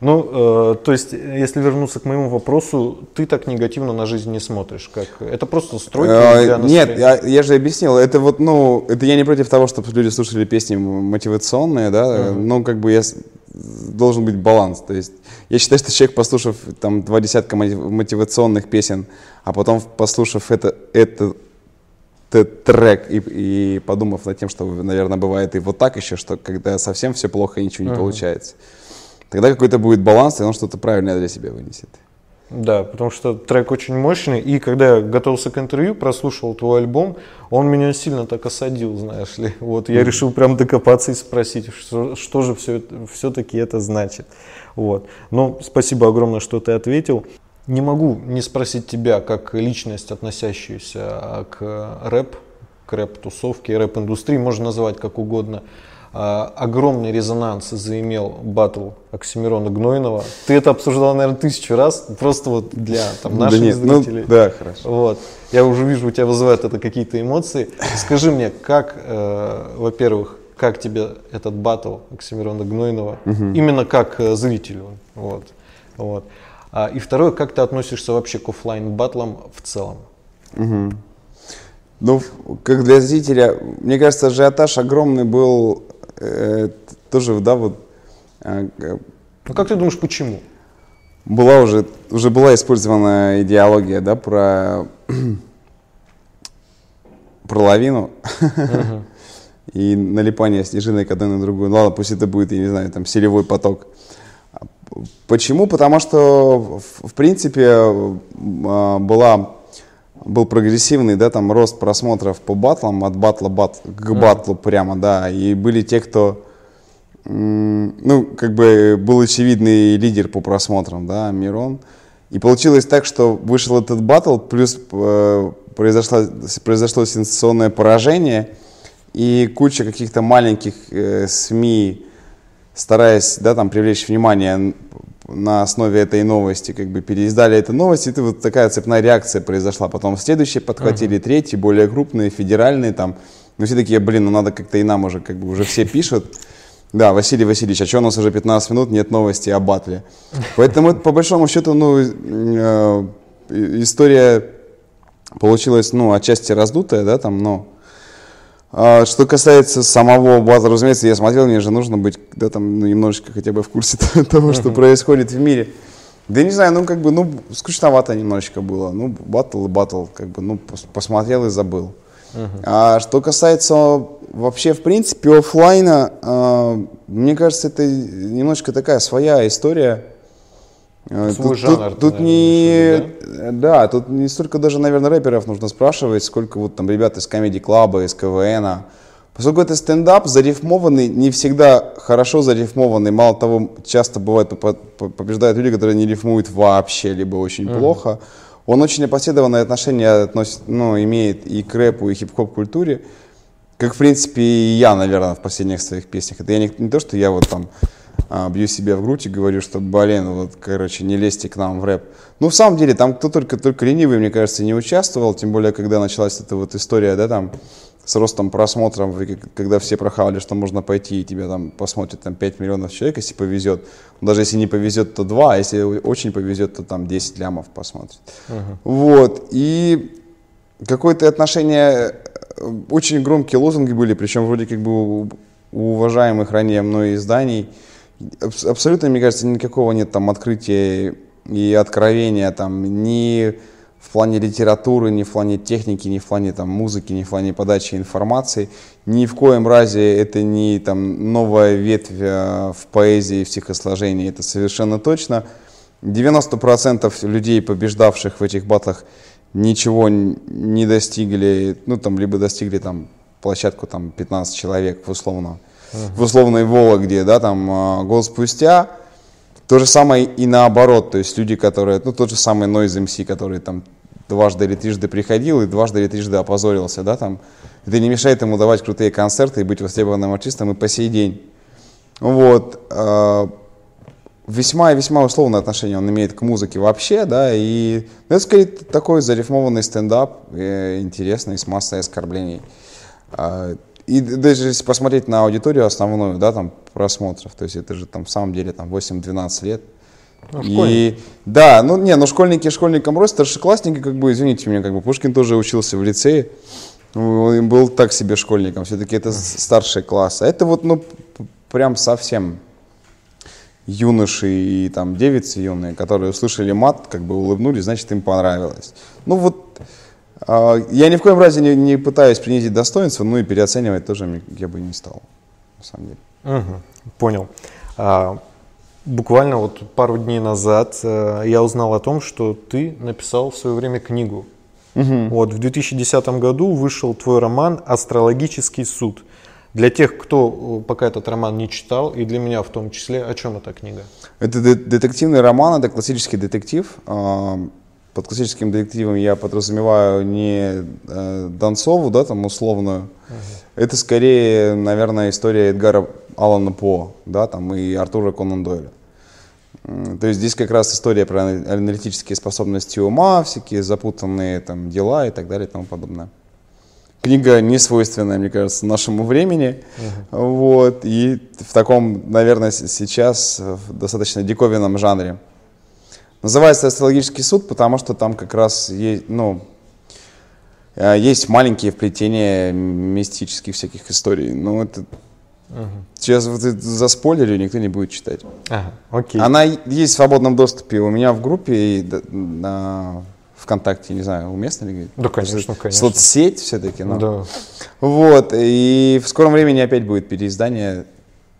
Ну, 0.00 0.72
э, 0.72 0.74
то 0.84 0.90
есть, 0.90 1.12
если 1.12 1.60
вернуться 1.60 2.00
к 2.00 2.04
моему 2.06 2.28
вопросу, 2.28 3.08
ты 3.14 3.24
так 3.24 3.46
негативно 3.46 3.92
на 3.92 4.04
жизнь 4.06 4.32
не 4.32 4.40
смотришь, 4.40 4.90
как 4.92 5.06
это 5.20 5.46
просто 5.46 5.78
стройки 5.78 6.10
Э, 6.10 6.44
для 6.44 6.56
Нет, 6.56 6.88
настроения? 6.88 7.20
я, 7.22 7.28
я 7.28 7.42
же 7.44 7.54
объяснил, 7.54 7.96
это 7.96 8.18
вот, 8.18 8.40
ну, 8.40 8.84
это 8.88 9.06
я 9.06 9.14
не 9.14 9.22
против 9.22 9.48
того, 9.48 9.68
чтобы 9.68 9.92
люди 9.92 10.08
слушали 10.08 10.44
песни 10.44 10.74
мотивационные, 10.74 11.90
да, 11.90 12.32
но 12.32 12.64
как 12.64 12.80
бы 12.80 12.90
я 12.90 13.02
должен 13.54 14.24
быть 14.24 14.36
баланс, 14.36 14.80
то 14.80 14.94
есть 14.94 15.12
я 15.48 15.58
считаю, 15.58 15.78
что 15.78 15.92
человек, 15.92 16.16
послушав 16.16 16.56
там 16.80 17.02
два 17.02 17.20
десятка 17.20 17.56
мотив- 17.56 17.90
мотивационных 17.90 18.70
песен, 18.70 19.06
а 19.44 19.52
потом 19.52 19.80
послушав 19.80 20.50
это, 20.50 20.74
это, 20.92 21.34
этот 22.30 22.64
трек 22.64 23.10
и, 23.10 23.22
и 23.26 23.78
подумав 23.80 24.24
над 24.24 24.38
тем, 24.38 24.48
что, 24.48 24.64
наверное, 24.64 25.18
бывает 25.18 25.54
и 25.54 25.58
вот 25.58 25.76
так 25.76 25.96
еще, 25.96 26.16
что 26.16 26.36
когда 26.36 26.78
совсем 26.78 27.12
все 27.12 27.28
плохо 27.28 27.60
и 27.60 27.64
ничего 27.64 27.88
не 27.88 27.94
получается, 27.94 28.54
тогда 29.28 29.50
какой-то 29.50 29.78
будет 29.78 30.00
баланс, 30.00 30.40
и 30.40 30.44
он 30.44 30.54
что-то 30.54 30.78
правильное 30.78 31.18
для 31.18 31.28
себя 31.28 31.50
вынесет. 31.50 31.90
Да, 32.52 32.84
потому 32.84 33.10
что 33.10 33.34
трек 33.34 33.70
очень 33.70 33.96
мощный, 33.96 34.38
и 34.40 34.58
когда 34.58 34.96
я 34.96 35.02
готовился 35.02 35.50
к 35.50 35.58
интервью, 35.58 35.94
прослушал 35.94 36.54
твой 36.54 36.80
альбом, 36.80 37.16
он 37.50 37.66
меня 37.68 37.92
сильно 37.92 38.26
так 38.26 38.44
осадил, 38.44 38.96
знаешь 38.96 39.38
ли. 39.38 39.54
Вот 39.60 39.88
я 39.88 40.04
решил 40.04 40.30
прям 40.32 40.56
докопаться 40.56 41.12
и 41.12 41.14
спросить, 41.14 41.72
что, 41.72 42.14
что 42.14 42.42
же 42.42 42.54
все, 42.54 42.82
все-таки 43.10 43.56
это 43.56 43.80
значит. 43.80 44.26
Вот. 44.76 45.06
Но 45.30 45.58
спасибо 45.62 46.08
огромное, 46.08 46.40
что 46.40 46.60
ты 46.60 46.72
ответил. 46.72 47.24
Не 47.66 47.80
могу 47.80 48.16
не 48.16 48.42
спросить 48.42 48.86
тебя, 48.86 49.20
как 49.20 49.54
личность, 49.54 50.10
относящуюся 50.10 51.46
к 51.50 52.00
рэп, 52.04 52.36
к 52.84 52.92
рэп-тусовке, 52.92 53.78
рэп-индустрии, 53.78 54.36
можно 54.36 54.66
называть 54.66 54.98
как 54.98 55.18
угодно. 55.18 55.62
А, 56.14 56.52
огромный 56.56 57.10
резонанс 57.10 57.70
заимел 57.70 58.28
батл 58.42 58.90
Оксимирона, 59.12 59.70
Гнойного. 59.70 60.24
Ты 60.46 60.52
это 60.54 60.68
обсуждал, 60.70 61.14
наверное, 61.14 61.38
тысячу 61.40 61.74
раз, 61.74 62.06
просто 62.18 62.50
вот 62.50 62.70
для 62.74 63.02
там, 63.22 63.38
наших 63.38 63.60
да 63.60 63.64
нет, 63.66 63.78
ну, 63.82 64.02
зрителей. 64.02 64.24
да, 64.28 64.50
хорошо. 64.50 64.88
Вот. 64.90 65.18
Я 65.52 65.64
уже 65.64 65.84
вижу, 65.84 66.08
у 66.08 66.10
тебя 66.10 66.26
вызывает 66.26 66.64
это 66.64 66.78
какие-то 66.78 67.18
эмоции. 67.18 67.70
Скажи 67.96 68.30
мне, 68.30 68.50
как, 68.50 68.94
э, 69.06 69.74
во-первых, 69.78 70.36
как 70.56 70.78
тебе 70.78 71.12
этот 71.32 71.54
батл 71.54 71.96
Оксимирона 72.12 72.64
Гнойного, 72.64 73.18
именно 73.24 73.86
как 73.86 74.20
э, 74.20 74.36
зрителю, 74.36 74.98
вот, 75.14 75.44
вот. 75.96 76.24
А, 76.72 76.88
и 76.88 76.98
второе, 76.98 77.30
как 77.32 77.52
ты 77.52 77.62
относишься 77.62 78.12
вообще 78.12 78.38
к 78.38 78.48
оффлайн 78.50 78.90
батлам 78.92 79.38
в 79.54 79.62
целом? 79.62 79.96
Ну, 82.00 82.18
в- 82.18 82.56
как 82.64 82.82
для 82.84 83.00
зрителя, 83.00 83.56
мне 83.80 83.98
кажется, 83.98 84.26
ажиотаж 84.26 84.76
огромный 84.78 85.24
был 85.24 85.84
тоже, 87.10 87.40
да, 87.40 87.54
вот 87.54 87.78
э, 88.42 88.68
э, 88.78 88.98
Ну 89.48 89.54
как 89.54 89.68
ты 89.68 89.76
думаешь, 89.76 89.98
почему? 89.98 90.40
была 91.24 91.60
уже, 91.60 91.86
уже 92.10 92.30
была 92.30 92.54
использована 92.54 93.42
идеология, 93.42 94.00
да, 94.00 94.16
про, 94.16 94.86
про 97.48 97.60
лавину 97.60 98.10
и 99.72 99.96
налипание 99.96 100.64
снежинок 100.64 101.10
одной 101.10 101.28
на 101.28 101.40
другую. 101.40 101.70
Ну, 101.70 101.76
ладно, 101.76 101.90
пусть 101.90 102.10
это 102.10 102.26
будет, 102.26 102.52
я 102.52 102.58
не 102.58 102.68
знаю, 102.68 102.90
там, 102.90 103.06
селевой 103.06 103.44
поток. 103.44 103.86
А 104.52 104.66
Почему? 105.26 105.66
Потому 105.66 106.00
что, 106.00 106.80
в, 107.02 107.14
принципе, 107.14 108.14
была, 108.34 109.56
был 110.24 110.46
прогрессивный, 110.46 111.16
да, 111.16 111.30
там, 111.30 111.50
рост 111.52 111.78
просмотров 111.78 112.40
по 112.40 112.54
батлам, 112.54 113.04
от 113.04 113.16
батла 113.16 113.48
бат, 113.48 113.80
к 113.84 114.12
батлу 114.12 114.54
прямо, 114.54 114.96
да, 114.96 115.30
и 115.30 115.54
были 115.54 115.82
те, 115.82 116.00
кто, 116.00 116.44
ну, 117.24 118.24
как 118.36 118.54
бы 118.54 118.96
был 118.98 119.20
очевидный 119.20 119.96
лидер 119.96 120.28
по 120.28 120.40
просмотрам, 120.40 121.06
да, 121.06 121.30
Мирон. 121.30 121.80
И 122.30 122.38
получилось 122.38 122.86
так, 122.86 123.04
что 123.04 123.36
вышел 123.36 123.78
этот 123.78 124.02
батл, 124.02 124.38
плюс 124.38 124.78
э, 124.90 125.52
произошло, 125.76 126.24
произошло 126.64 127.04
сенсационное 127.04 127.68
поражение, 127.68 128.50
и 129.12 129.52
куча 129.54 129.84
каких-то 129.84 130.22
маленьких 130.22 130.72
э, 130.90 131.26
СМИ, 131.28 132.06
стараясь, 132.74 133.36
да, 133.38 133.54
там, 133.54 133.68
привлечь 133.68 134.08
внимание 134.08 134.72
на 135.34 135.62
основе 135.62 136.00
этой 136.00 136.22
новости, 136.22 136.72
как 136.72 136.88
бы 136.88 137.00
переиздали 137.00 137.56
эту 137.56 137.72
новость, 137.72 138.06
и 138.06 138.10
это 138.10 138.22
вот 138.22 138.40
такая 138.40 138.68
цепная 138.68 139.00
реакция 139.00 139.40
произошла. 139.40 139.88
Потом 139.88 140.16
следующие 140.16 140.60
подхватили, 140.60 141.18
третьи, 141.18 141.56
более 141.56 141.88
крупные, 141.88 142.30
федеральные, 142.30 142.92
там, 142.92 143.16
ну 143.58 143.66
все 143.66 143.74
такие, 143.74 143.98
блин, 144.00 144.26
ну 144.26 144.30
надо 144.30 144.52
как-то 144.52 144.78
и 144.78 144.82
нам 144.82 145.04
уже, 145.04 145.20
как 145.20 145.36
бы 145.36 145.48
уже 145.48 145.64
все 145.64 145.84
пишут. 145.84 146.36
Да, 146.92 147.12
Василий 147.12 147.46
Васильевич, 147.46 147.80
а 147.80 147.86
что 147.86 147.98
у 147.98 148.02
нас 148.02 148.18
уже 148.18 148.30
15 148.30 148.70
минут, 148.70 148.90
нет 148.90 149.10
новости 149.10 149.48
о 149.48 149.60
батле. 149.60 150.04
Поэтому, 150.56 150.94
по 150.94 151.10
большому 151.10 151.48
счету, 151.48 151.72
ну, 151.72 151.98
э, 151.98 153.06
история 153.48 154.50
получилась, 155.40 155.94
ну, 155.94 156.12
отчасти 156.12 156.52
раздутая, 156.52 157.04
да, 157.04 157.16
там, 157.16 157.38
но 157.38 157.71
что 158.72 159.26
касается 159.26 159.82
самого 159.82 160.40
батла, 160.40 160.70
разумеется, 160.70 161.06
я 161.06 161.14
смотрел, 161.14 161.46
мне 161.46 161.60
же 161.60 161.70
нужно 161.70 161.98
быть, 161.98 162.18
да, 162.34 162.48
там, 162.48 162.78
ну, 162.78 162.86
немножечко 162.86 163.30
хотя 163.32 163.52
бы 163.52 163.62
в 163.62 163.68
курсе 163.68 163.98
того, 164.30 164.52
что 164.54 164.70
происходит 164.70 165.30
в 165.30 165.38
мире. 165.38 165.68
Да 166.28 166.42
не 166.42 166.50
знаю, 166.50 166.72
ну, 166.72 166.84
как 166.84 167.00
бы, 167.02 167.10
ну, 167.10 167.30
скучновато 167.50 168.14
немножечко 168.14 168.62
было. 168.62 168.90
Ну, 168.92 169.08
батл 169.08 169.66
и 169.66 169.68
батл, 169.68 170.04
как 170.06 170.28
бы, 170.28 170.40
ну, 170.40 170.58
посмотрел 170.92 171.46
и 171.46 171.50
забыл. 171.50 171.92
А 172.64 172.98
что 173.00 173.20
касается 173.20 174.06
вообще, 174.32 174.72
в 174.72 174.82
принципе, 174.82 175.38
офлайна, 175.38 176.12
э, 176.22 176.86
мне 177.08 177.36
кажется, 177.36 177.68
это 177.68 177.84
немножко 177.84 178.72
такая 178.72 178.98
своя 179.00 179.46
история. 179.46 180.04
А, 181.10 181.30
Свой 181.30 181.48
тут, 181.50 181.58
жанр. 181.58 181.90
Тут, 181.90 182.00
тут 182.00 182.20
не, 182.20 183.04
да? 183.26 183.52
да, 183.52 183.88
тут 183.88 184.08
не 184.08 184.28
столько 184.28 184.58
даже, 184.58 184.78
наверное, 184.78 185.10
рэперов 185.10 185.46
нужно 185.46 185.68
спрашивать, 185.68 186.22
сколько 186.22 186.58
вот 186.58 186.76
там 186.76 186.88
ребят 186.88 187.16
из 187.16 187.28
Comedy 187.28 187.60
Club, 187.60 188.04
из 188.04 188.14
КВН. 188.14 188.84
Поскольку 189.34 189.62
это 189.62 189.74
стендап, 189.76 190.26
зарифмованный, 190.26 191.08
не 191.08 191.30
всегда 191.30 191.94
хорошо 191.96 192.42
зарифмованный. 192.42 193.10
Мало 193.10 193.34
того, 193.34 193.70
часто 193.84 194.20
бывает 194.20 194.50
побеждают 194.98 195.56
люди, 195.56 195.70
которые 195.70 195.96
не 195.96 196.06
рифмуют 196.06 196.50
вообще, 196.50 197.14
либо 197.14 197.36
очень 197.36 197.64
uh-huh. 197.64 197.78
плохо. 197.78 198.18
Он 198.66 198.82
очень 198.82 199.04
опосредованное 199.04 199.62
отношение 199.62 200.24
относит, 200.24 200.60
ну, 200.66 201.02
имеет 201.02 201.46
и 201.46 201.62
к 201.62 201.74
рэпу, 201.74 202.10
и 202.10 202.14
хип-хоп 202.14 202.54
культуре. 202.54 203.02
Как, 203.78 203.94
в 203.94 203.98
принципе, 203.98 204.42
и 204.42 204.76
я, 204.78 204.94
наверное, 204.94 205.34
в 205.34 205.40
последних 205.40 205.80
своих 205.80 206.06
песнях. 206.06 206.40
Это 206.40 206.52
я 206.52 206.58
не, 206.58 206.70
не 206.78 206.90
то, 206.90 207.00
что 207.00 207.16
я 207.16 207.30
вот 207.30 207.48
там 207.48 207.68
бью 208.50 208.66
себя 208.66 208.96
в 208.96 209.02
грудь 209.02 209.26
и 209.26 209.28
говорю, 209.28 209.60
что, 209.60 209.80
блин, 209.80 210.28
вот, 210.30 210.56
короче, 210.60 211.04
не 211.04 211.16
лезьте 211.16 211.48
к 211.48 211.56
нам 211.56 211.80
в 211.80 211.84
рэп. 211.84 212.02
Ну, 212.40 212.48
в 212.48 212.54
самом 212.54 212.76
деле, 212.78 212.94
там 212.94 213.14
кто 213.14 213.28
только, 213.28 213.56
только 213.56 213.84
ленивый, 213.84 214.18
мне 214.18 214.30
кажется, 214.30 214.64
не 214.64 214.74
участвовал, 214.74 215.34
тем 215.34 215.52
более, 215.52 215.72
когда 215.72 216.00
началась 216.00 216.40
эта 216.40 216.56
вот 216.56 216.74
история, 216.74 217.14
да, 217.14 217.28
там, 217.28 217.52
с 218.04 218.16
ростом 218.16 218.50
просмотров, 218.50 219.14
когда 219.54 219.78
все 219.78 219.96
прохавали, 219.96 220.40
что 220.40 220.54
можно 220.54 220.82
пойти, 220.82 221.20
и 221.20 221.24
тебя 221.24 221.46
там 221.46 221.70
посмотрит 221.70 222.20
там 222.20 222.34
5 222.34 222.58
миллионов 222.58 222.92
человек, 222.92 223.18
если 223.18 223.34
повезет. 223.34 223.84
Даже 224.20 224.40
если 224.40 224.56
не 224.56 224.66
повезет, 224.66 225.14
то 225.14 225.24
2, 225.24 225.54
а 225.54 225.58
если 225.58 225.82
очень 225.82 226.32
повезет, 226.32 226.74
то 226.74 226.82
там 226.82 227.06
10 227.06 227.38
лямов 227.38 227.66
посмотрит. 227.66 228.18
Uh-huh. 228.48 228.76
Вот. 228.84 229.48
И 229.52 230.20
какое-то 230.86 231.28
отношение, 231.28 232.16
э, 232.56 232.82
очень 232.90 233.22
громкие 233.22 233.60
лозунги 233.60 233.92
были, 233.92 234.14
причем 234.14 234.46
вроде 234.46 234.66
как 234.66 234.80
бы 234.80 235.22
у 235.22 235.28
уважаемых 235.72 236.50
ранее 236.50 236.82
мной 236.82 237.14
изданий. 237.14 237.68
Абсолютно, 238.40 239.08
мне 239.08 239.20
кажется, 239.20 239.46
никакого 239.46 239.92
нет 239.92 240.10
там 240.10 240.30
открытия 240.30 241.14
и 241.46 241.74
откровения 241.74 242.50
там 242.50 243.02
ни 243.02 243.58
в 244.02 244.10
плане 244.10 244.40
литературы, 244.40 245.10
ни 245.10 245.22
в 245.22 245.30
плане 245.30 245.58
техники, 245.58 246.08
ни 246.08 246.18
в 246.18 246.24
плане 246.24 246.52
там, 246.52 246.68
музыки, 246.68 247.12
ни 247.12 247.22
в 247.22 247.30
плане 247.30 247.54
подачи 247.54 247.94
информации. 247.94 248.68
Ни 249.06 249.26
в 249.26 249.34
коем 249.34 249.66
разе 249.66 250.16
это 250.16 250.42
не 250.42 250.80
там, 250.80 251.32
новая 251.32 251.76
ветвь 251.76 252.10
э, 252.18 252.72
в 252.76 252.86
поэзии, 252.88 253.44
в 253.44 253.48
стихосложении, 253.48 254.28
это 254.28 254.42
совершенно 254.42 254.98
точно. 254.98 255.44
90% 256.02 257.26
людей, 257.28 257.62
побеждавших 257.62 258.40
в 258.40 258.42
этих 258.42 258.66
батлах, 258.66 259.04
ничего 259.54 260.08
не 260.08 260.86
достигли, 260.86 261.76
ну 261.86 261.96
там, 261.96 262.18
либо 262.18 262.38
достигли 262.38 262.78
там 262.78 263.08
площадку 263.40 263.86
там 263.86 264.10
15 264.10 264.54
человек 264.54 265.06
условно, 265.08 265.58
uh-huh. 265.92 266.14
в 266.16 266.22
условной 266.22 266.64
Вологде, 266.64 267.24
да, 267.24 267.40
там 267.40 267.70
э, 267.70 268.04
год 268.04 268.24
спустя, 268.24 268.90
то 269.66 269.78
же 269.78 269.86
самое 269.86 270.24
и 270.24 270.46
наоборот, 270.46 271.12
то 271.12 271.18
есть 271.18 271.36
люди, 271.38 271.56
которые, 271.56 272.00
ну 272.04 272.12
тот 272.12 272.30
же 272.30 272.36
самый 272.36 272.68
Noise 272.68 273.04
MC, 273.04 273.24
который 273.24 273.58
там 273.58 273.84
дважды 274.28 274.64
или 274.64 274.74
трижды 274.74 275.08
приходил 275.08 275.62
и 275.62 275.66
дважды 275.66 276.00
или 276.00 276.08
трижды 276.08 276.36
опозорился, 276.36 277.02
да, 277.02 277.16
там, 277.16 277.38
это 277.86 277.98
не 277.98 278.08
мешает 278.08 278.42
ему 278.42 278.58
давать 278.58 278.82
крутые 278.82 279.10
концерты 279.10 279.60
и 279.60 279.64
быть 279.64 279.80
востребованным 279.80 280.32
артистом 280.32 280.70
и 280.70 280.74
по 280.74 280.88
сей 280.88 281.08
день. 281.08 281.42
Вот, 282.20 282.80
э, 282.90 283.46
весьма 284.46 284.92
и 284.92 284.96
весьма 284.96 285.24
условное 285.24 285.60
отношение 285.60 285.98
он 285.98 286.08
имеет 286.10 286.34
к 286.34 286.42
музыке 286.42 286.78
вообще, 286.78 287.24
да, 287.24 287.50
и 287.52 288.06
ну, 288.28 288.36
это 288.36 288.44
скорее 288.44 288.66
такой 288.66 289.22
зарифмованный 289.22 289.82
стендап, 289.82 290.42
э, 290.52 291.00
интересный, 291.00 291.58
с 291.58 291.66
массой 291.66 292.00
оскорблений. 292.00 292.60
И 294.06 294.20
даже 294.20 294.68
если 294.68 294.84
посмотреть 294.84 295.28
на 295.28 295.44
аудиторию 295.44 295.86
основную, 295.86 296.38
да, 296.38 296.52
там, 296.52 296.72
просмотров, 296.92 297.54
то 297.54 297.64
есть 297.64 297.76
это 297.76 297.94
же 297.94 298.06
там 298.06 298.24
в 298.24 298.30
самом 298.30 298.52
деле 298.52 298.72
там 298.72 298.92
8-12 298.92 299.64
лет. 299.64 299.82
Ну, 300.52 300.86
и 300.86 301.18
да, 301.46 301.82
ну 301.82 301.96
не, 301.96 302.16
ну 302.16 302.26
школьники 302.26 302.68
школьникам 302.68 303.16
рост, 303.16 303.34
старшеклассники, 303.34 304.00
как 304.00 304.16
бы, 304.16 304.32
извините 304.32 304.68
меня, 304.68 304.82
как 304.82 304.92
бы 304.92 305.00
Пушкин 305.00 305.32
тоже 305.32 305.56
учился 305.56 305.96
в 305.96 306.02
лицее, 306.02 306.48
он 307.14 307.68
был 307.68 307.88
так 307.88 308.12
себе 308.12 308.36
школьником, 308.36 308.84
все-таки 308.84 309.14
это 309.14 309.32
старший 309.32 310.02
класс. 310.02 310.42
А 310.42 310.46
это 310.46 310.66
вот, 310.66 310.82
ну, 310.82 311.04
прям 311.70 311.94
совсем 311.96 312.58
юноши 313.86 314.48
и 314.48 314.88
там 314.88 315.16
девицы 315.16 315.60
юные, 315.60 315.94
которые 315.94 316.30
услышали 316.30 316.72
мат, 316.72 317.06
как 317.10 317.22
бы 317.22 317.34
улыбнулись, 317.34 317.84
значит 317.84 318.10
им 318.12 318.22
понравилось. 318.22 318.94
Ну 319.26 319.36
вот 319.36 319.71
я 320.46 321.08
ни 321.08 321.16
в 321.16 321.22
коем 321.22 321.38
разе 321.38 321.60
не, 321.60 321.76
не 321.76 321.96
пытаюсь 321.96 322.38
принизить 322.38 322.72
достоинство, 322.72 323.24
ну 323.24 323.38
и 323.38 323.42
переоценивать 323.42 324.06
тоже 324.06 324.42
я 324.58 324.68
бы 324.68 324.80
не 324.80 324.92
стал, 324.92 325.22
на 325.78 325.84
самом 325.84 326.06
деле. 326.06 326.18
Угу, 326.44 326.80
понял. 327.18 327.48
А, 327.96 328.38
буквально 329.04 329.56
вот 329.56 329.80
пару 329.94 330.18
дней 330.18 330.40
назад 330.40 330.98
а, 331.04 331.42
я 331.42 331.62
узнал 331.62 331.94
о 331.94 332.00
том, 332.00 332.20
что 332.20 332.54
ты 332.54 332.96
написал 333.00 333.50
в 333.50 333.56
свое 333.56 333.76
время 333.76 334.00
книгу. 334.00 334.46
Угу. 334.94 335.28
Вот 335.30 335.54
в 335.54 335.58
2010 335.58 336.28
году 336.40 336.72
вышел 336.72 337.14
твой 337.14 337.38
роман 337.38 337.80
«Астрологический 337.86 338.84
суд». 338.84 339.24
Для 339.74 339.88
тех, 339.88 340.18
кто 340.18 340.82
э, 340.82 340.86
пока 340.86 341.06
этот 341.06 341.28
роман 341.28 341.56
не 341.56 341.66
читал, 341.66 342.10
и 342.10 342.26
для 342.26 342.38
меня 342.38 342.62
в 342.62 342.68
том 342.68 342.90
числе, 342.90 343.24
о 343.24 343.32
чем 343.32 343.56
эта 343.56 343.72
книга? 343.72 344.02
Это 344.38 344.60
детективный 344.60 345.40
роман, 345.40 345.78
это 345.78 345.88
классический 345.88 346.36
детектив. 346.36 346.94
Под 348.14 348.28
классическим 348.28 348.70
детективом 348.70 349.14
я 349.14 349.36
подразумеваю 349.36 350.26
не 350.26 350.84
э, 351.08 351.48
Донцову, 351.48 352.10
да, 352.10 352.24
там 352.24 352.44
условную. 352.44 353.00
Uh-huh. 353.00 353.34
Это 353.76 353.96
скорее, 353.96 354.74
наверное, 354.74 355.30
история 355.30 355.70
Эдгара 355.70 356.06
Алана 356.36 356.72
По, 356.72 357.14
да, 357.24 357.46
там 357.46 357.74
и 357.74 357.94
Артура 357.94 358.32
Конан 358.32 358.64
Дойля. 358.64 358.90
То 360.20 360.26
есть 360.26 360.38
здесь 360.38 360.54
как 360.54 360.70
раз 360.70 360.92
история 360.92 361.24
про 361.24 361.42
аналитические 361.42 362.36
способности 362.36 362.98
ума, 362.98 363.42
всякие 363.42 363.82
запутанные 363.82 364.60
там 364.60 364.90
дела 364.90 365.26
и 365.26 365.30
так 365.30 365.48
далее 365.48 365.66
и 365.66 365.70
тому 365.70 365.84
подобное. 365.84 366.28
Книга 367.22 367.60
не 367.60 367.78
свойственная, 367.78 368.38
мне 368.38 368.50
кажется, 368.50 368.84
нашему 368.84 369.24
времени. 369.24 369.82
Uh-huh. 370.32 370.38
Вот, 370.38 371.00
и 371.04 371.40
в 371.58 371.72
таком, 371.72 372.30
наверное, 372.30 372.72
сейчас 372.72 373.58
в 373.58 373.92
достаточно 373.92 374.42
диковинном 374.42 374.98
жанре. 374.98 375.38
Называется 376.42 376.88
«Астрологический 376.88 377.44
суд», 377.44 377.68
потому 377.68 377.98
что 377.98 378.14
там 378.14 378.34
как 378.34 378.52
раз 378.54 378.90
есть, 378.90 379.28
ну, 379.28 379.62
э, 380.96 381.16
есть 381.18 381.48
маленькие 381.48 381.92
вплетения 381.92 382.72
мистических 382.72 383.74
всяких 383.74 384.10
историй. 384.10 384.52
Ну, 384.52 384.82
это 384.82 385.04
Угу. 385.72 385.88
Сейчас 386.18 386.46
вот 386.46 386.60
за 386.60 387.08
спойлерю 387.08 387.56
никто 387.56 387.78
не 387.78 387.88
будет 387.88 388.10
читать. 388.10 388.40
Ага, 388.68 388.92
окей. 389.10 389.40
Она 389.40 389.62
есть 389.62 390.12
в 390.12 390.16
свободном 390.16 390.54
доступе 390.54 391.00
у 391.00 391.08
меня 391.08 391.32
в 391.32 391.40
группе 391.40 391.74
и 391.74 392.10
на 392.30 393.24
ВКонтакте, 393.56 394.12
не 394.12 394.22
знаю, 394.22 394.50
уместно 394.50 394.86
ли 394.86 394.92
говорить? 394.92 395.12
Да, 395.16 395.28
конечно, 395.30 395.74
конечно. 395.74 396.08
Соцсеть 396.08 396.60
все-таки, 396.60 397.04
ну. 397.04 397.18
Да. 397.18 397.44
Вот, 398.00 398.52
и 398.54 399.20
в 399.24 399.28
скором 399.28 399.52
времени 399.52 399.80
опять 399.80 400.04
будет 400.04 400.28
переиздание 400.28 401.06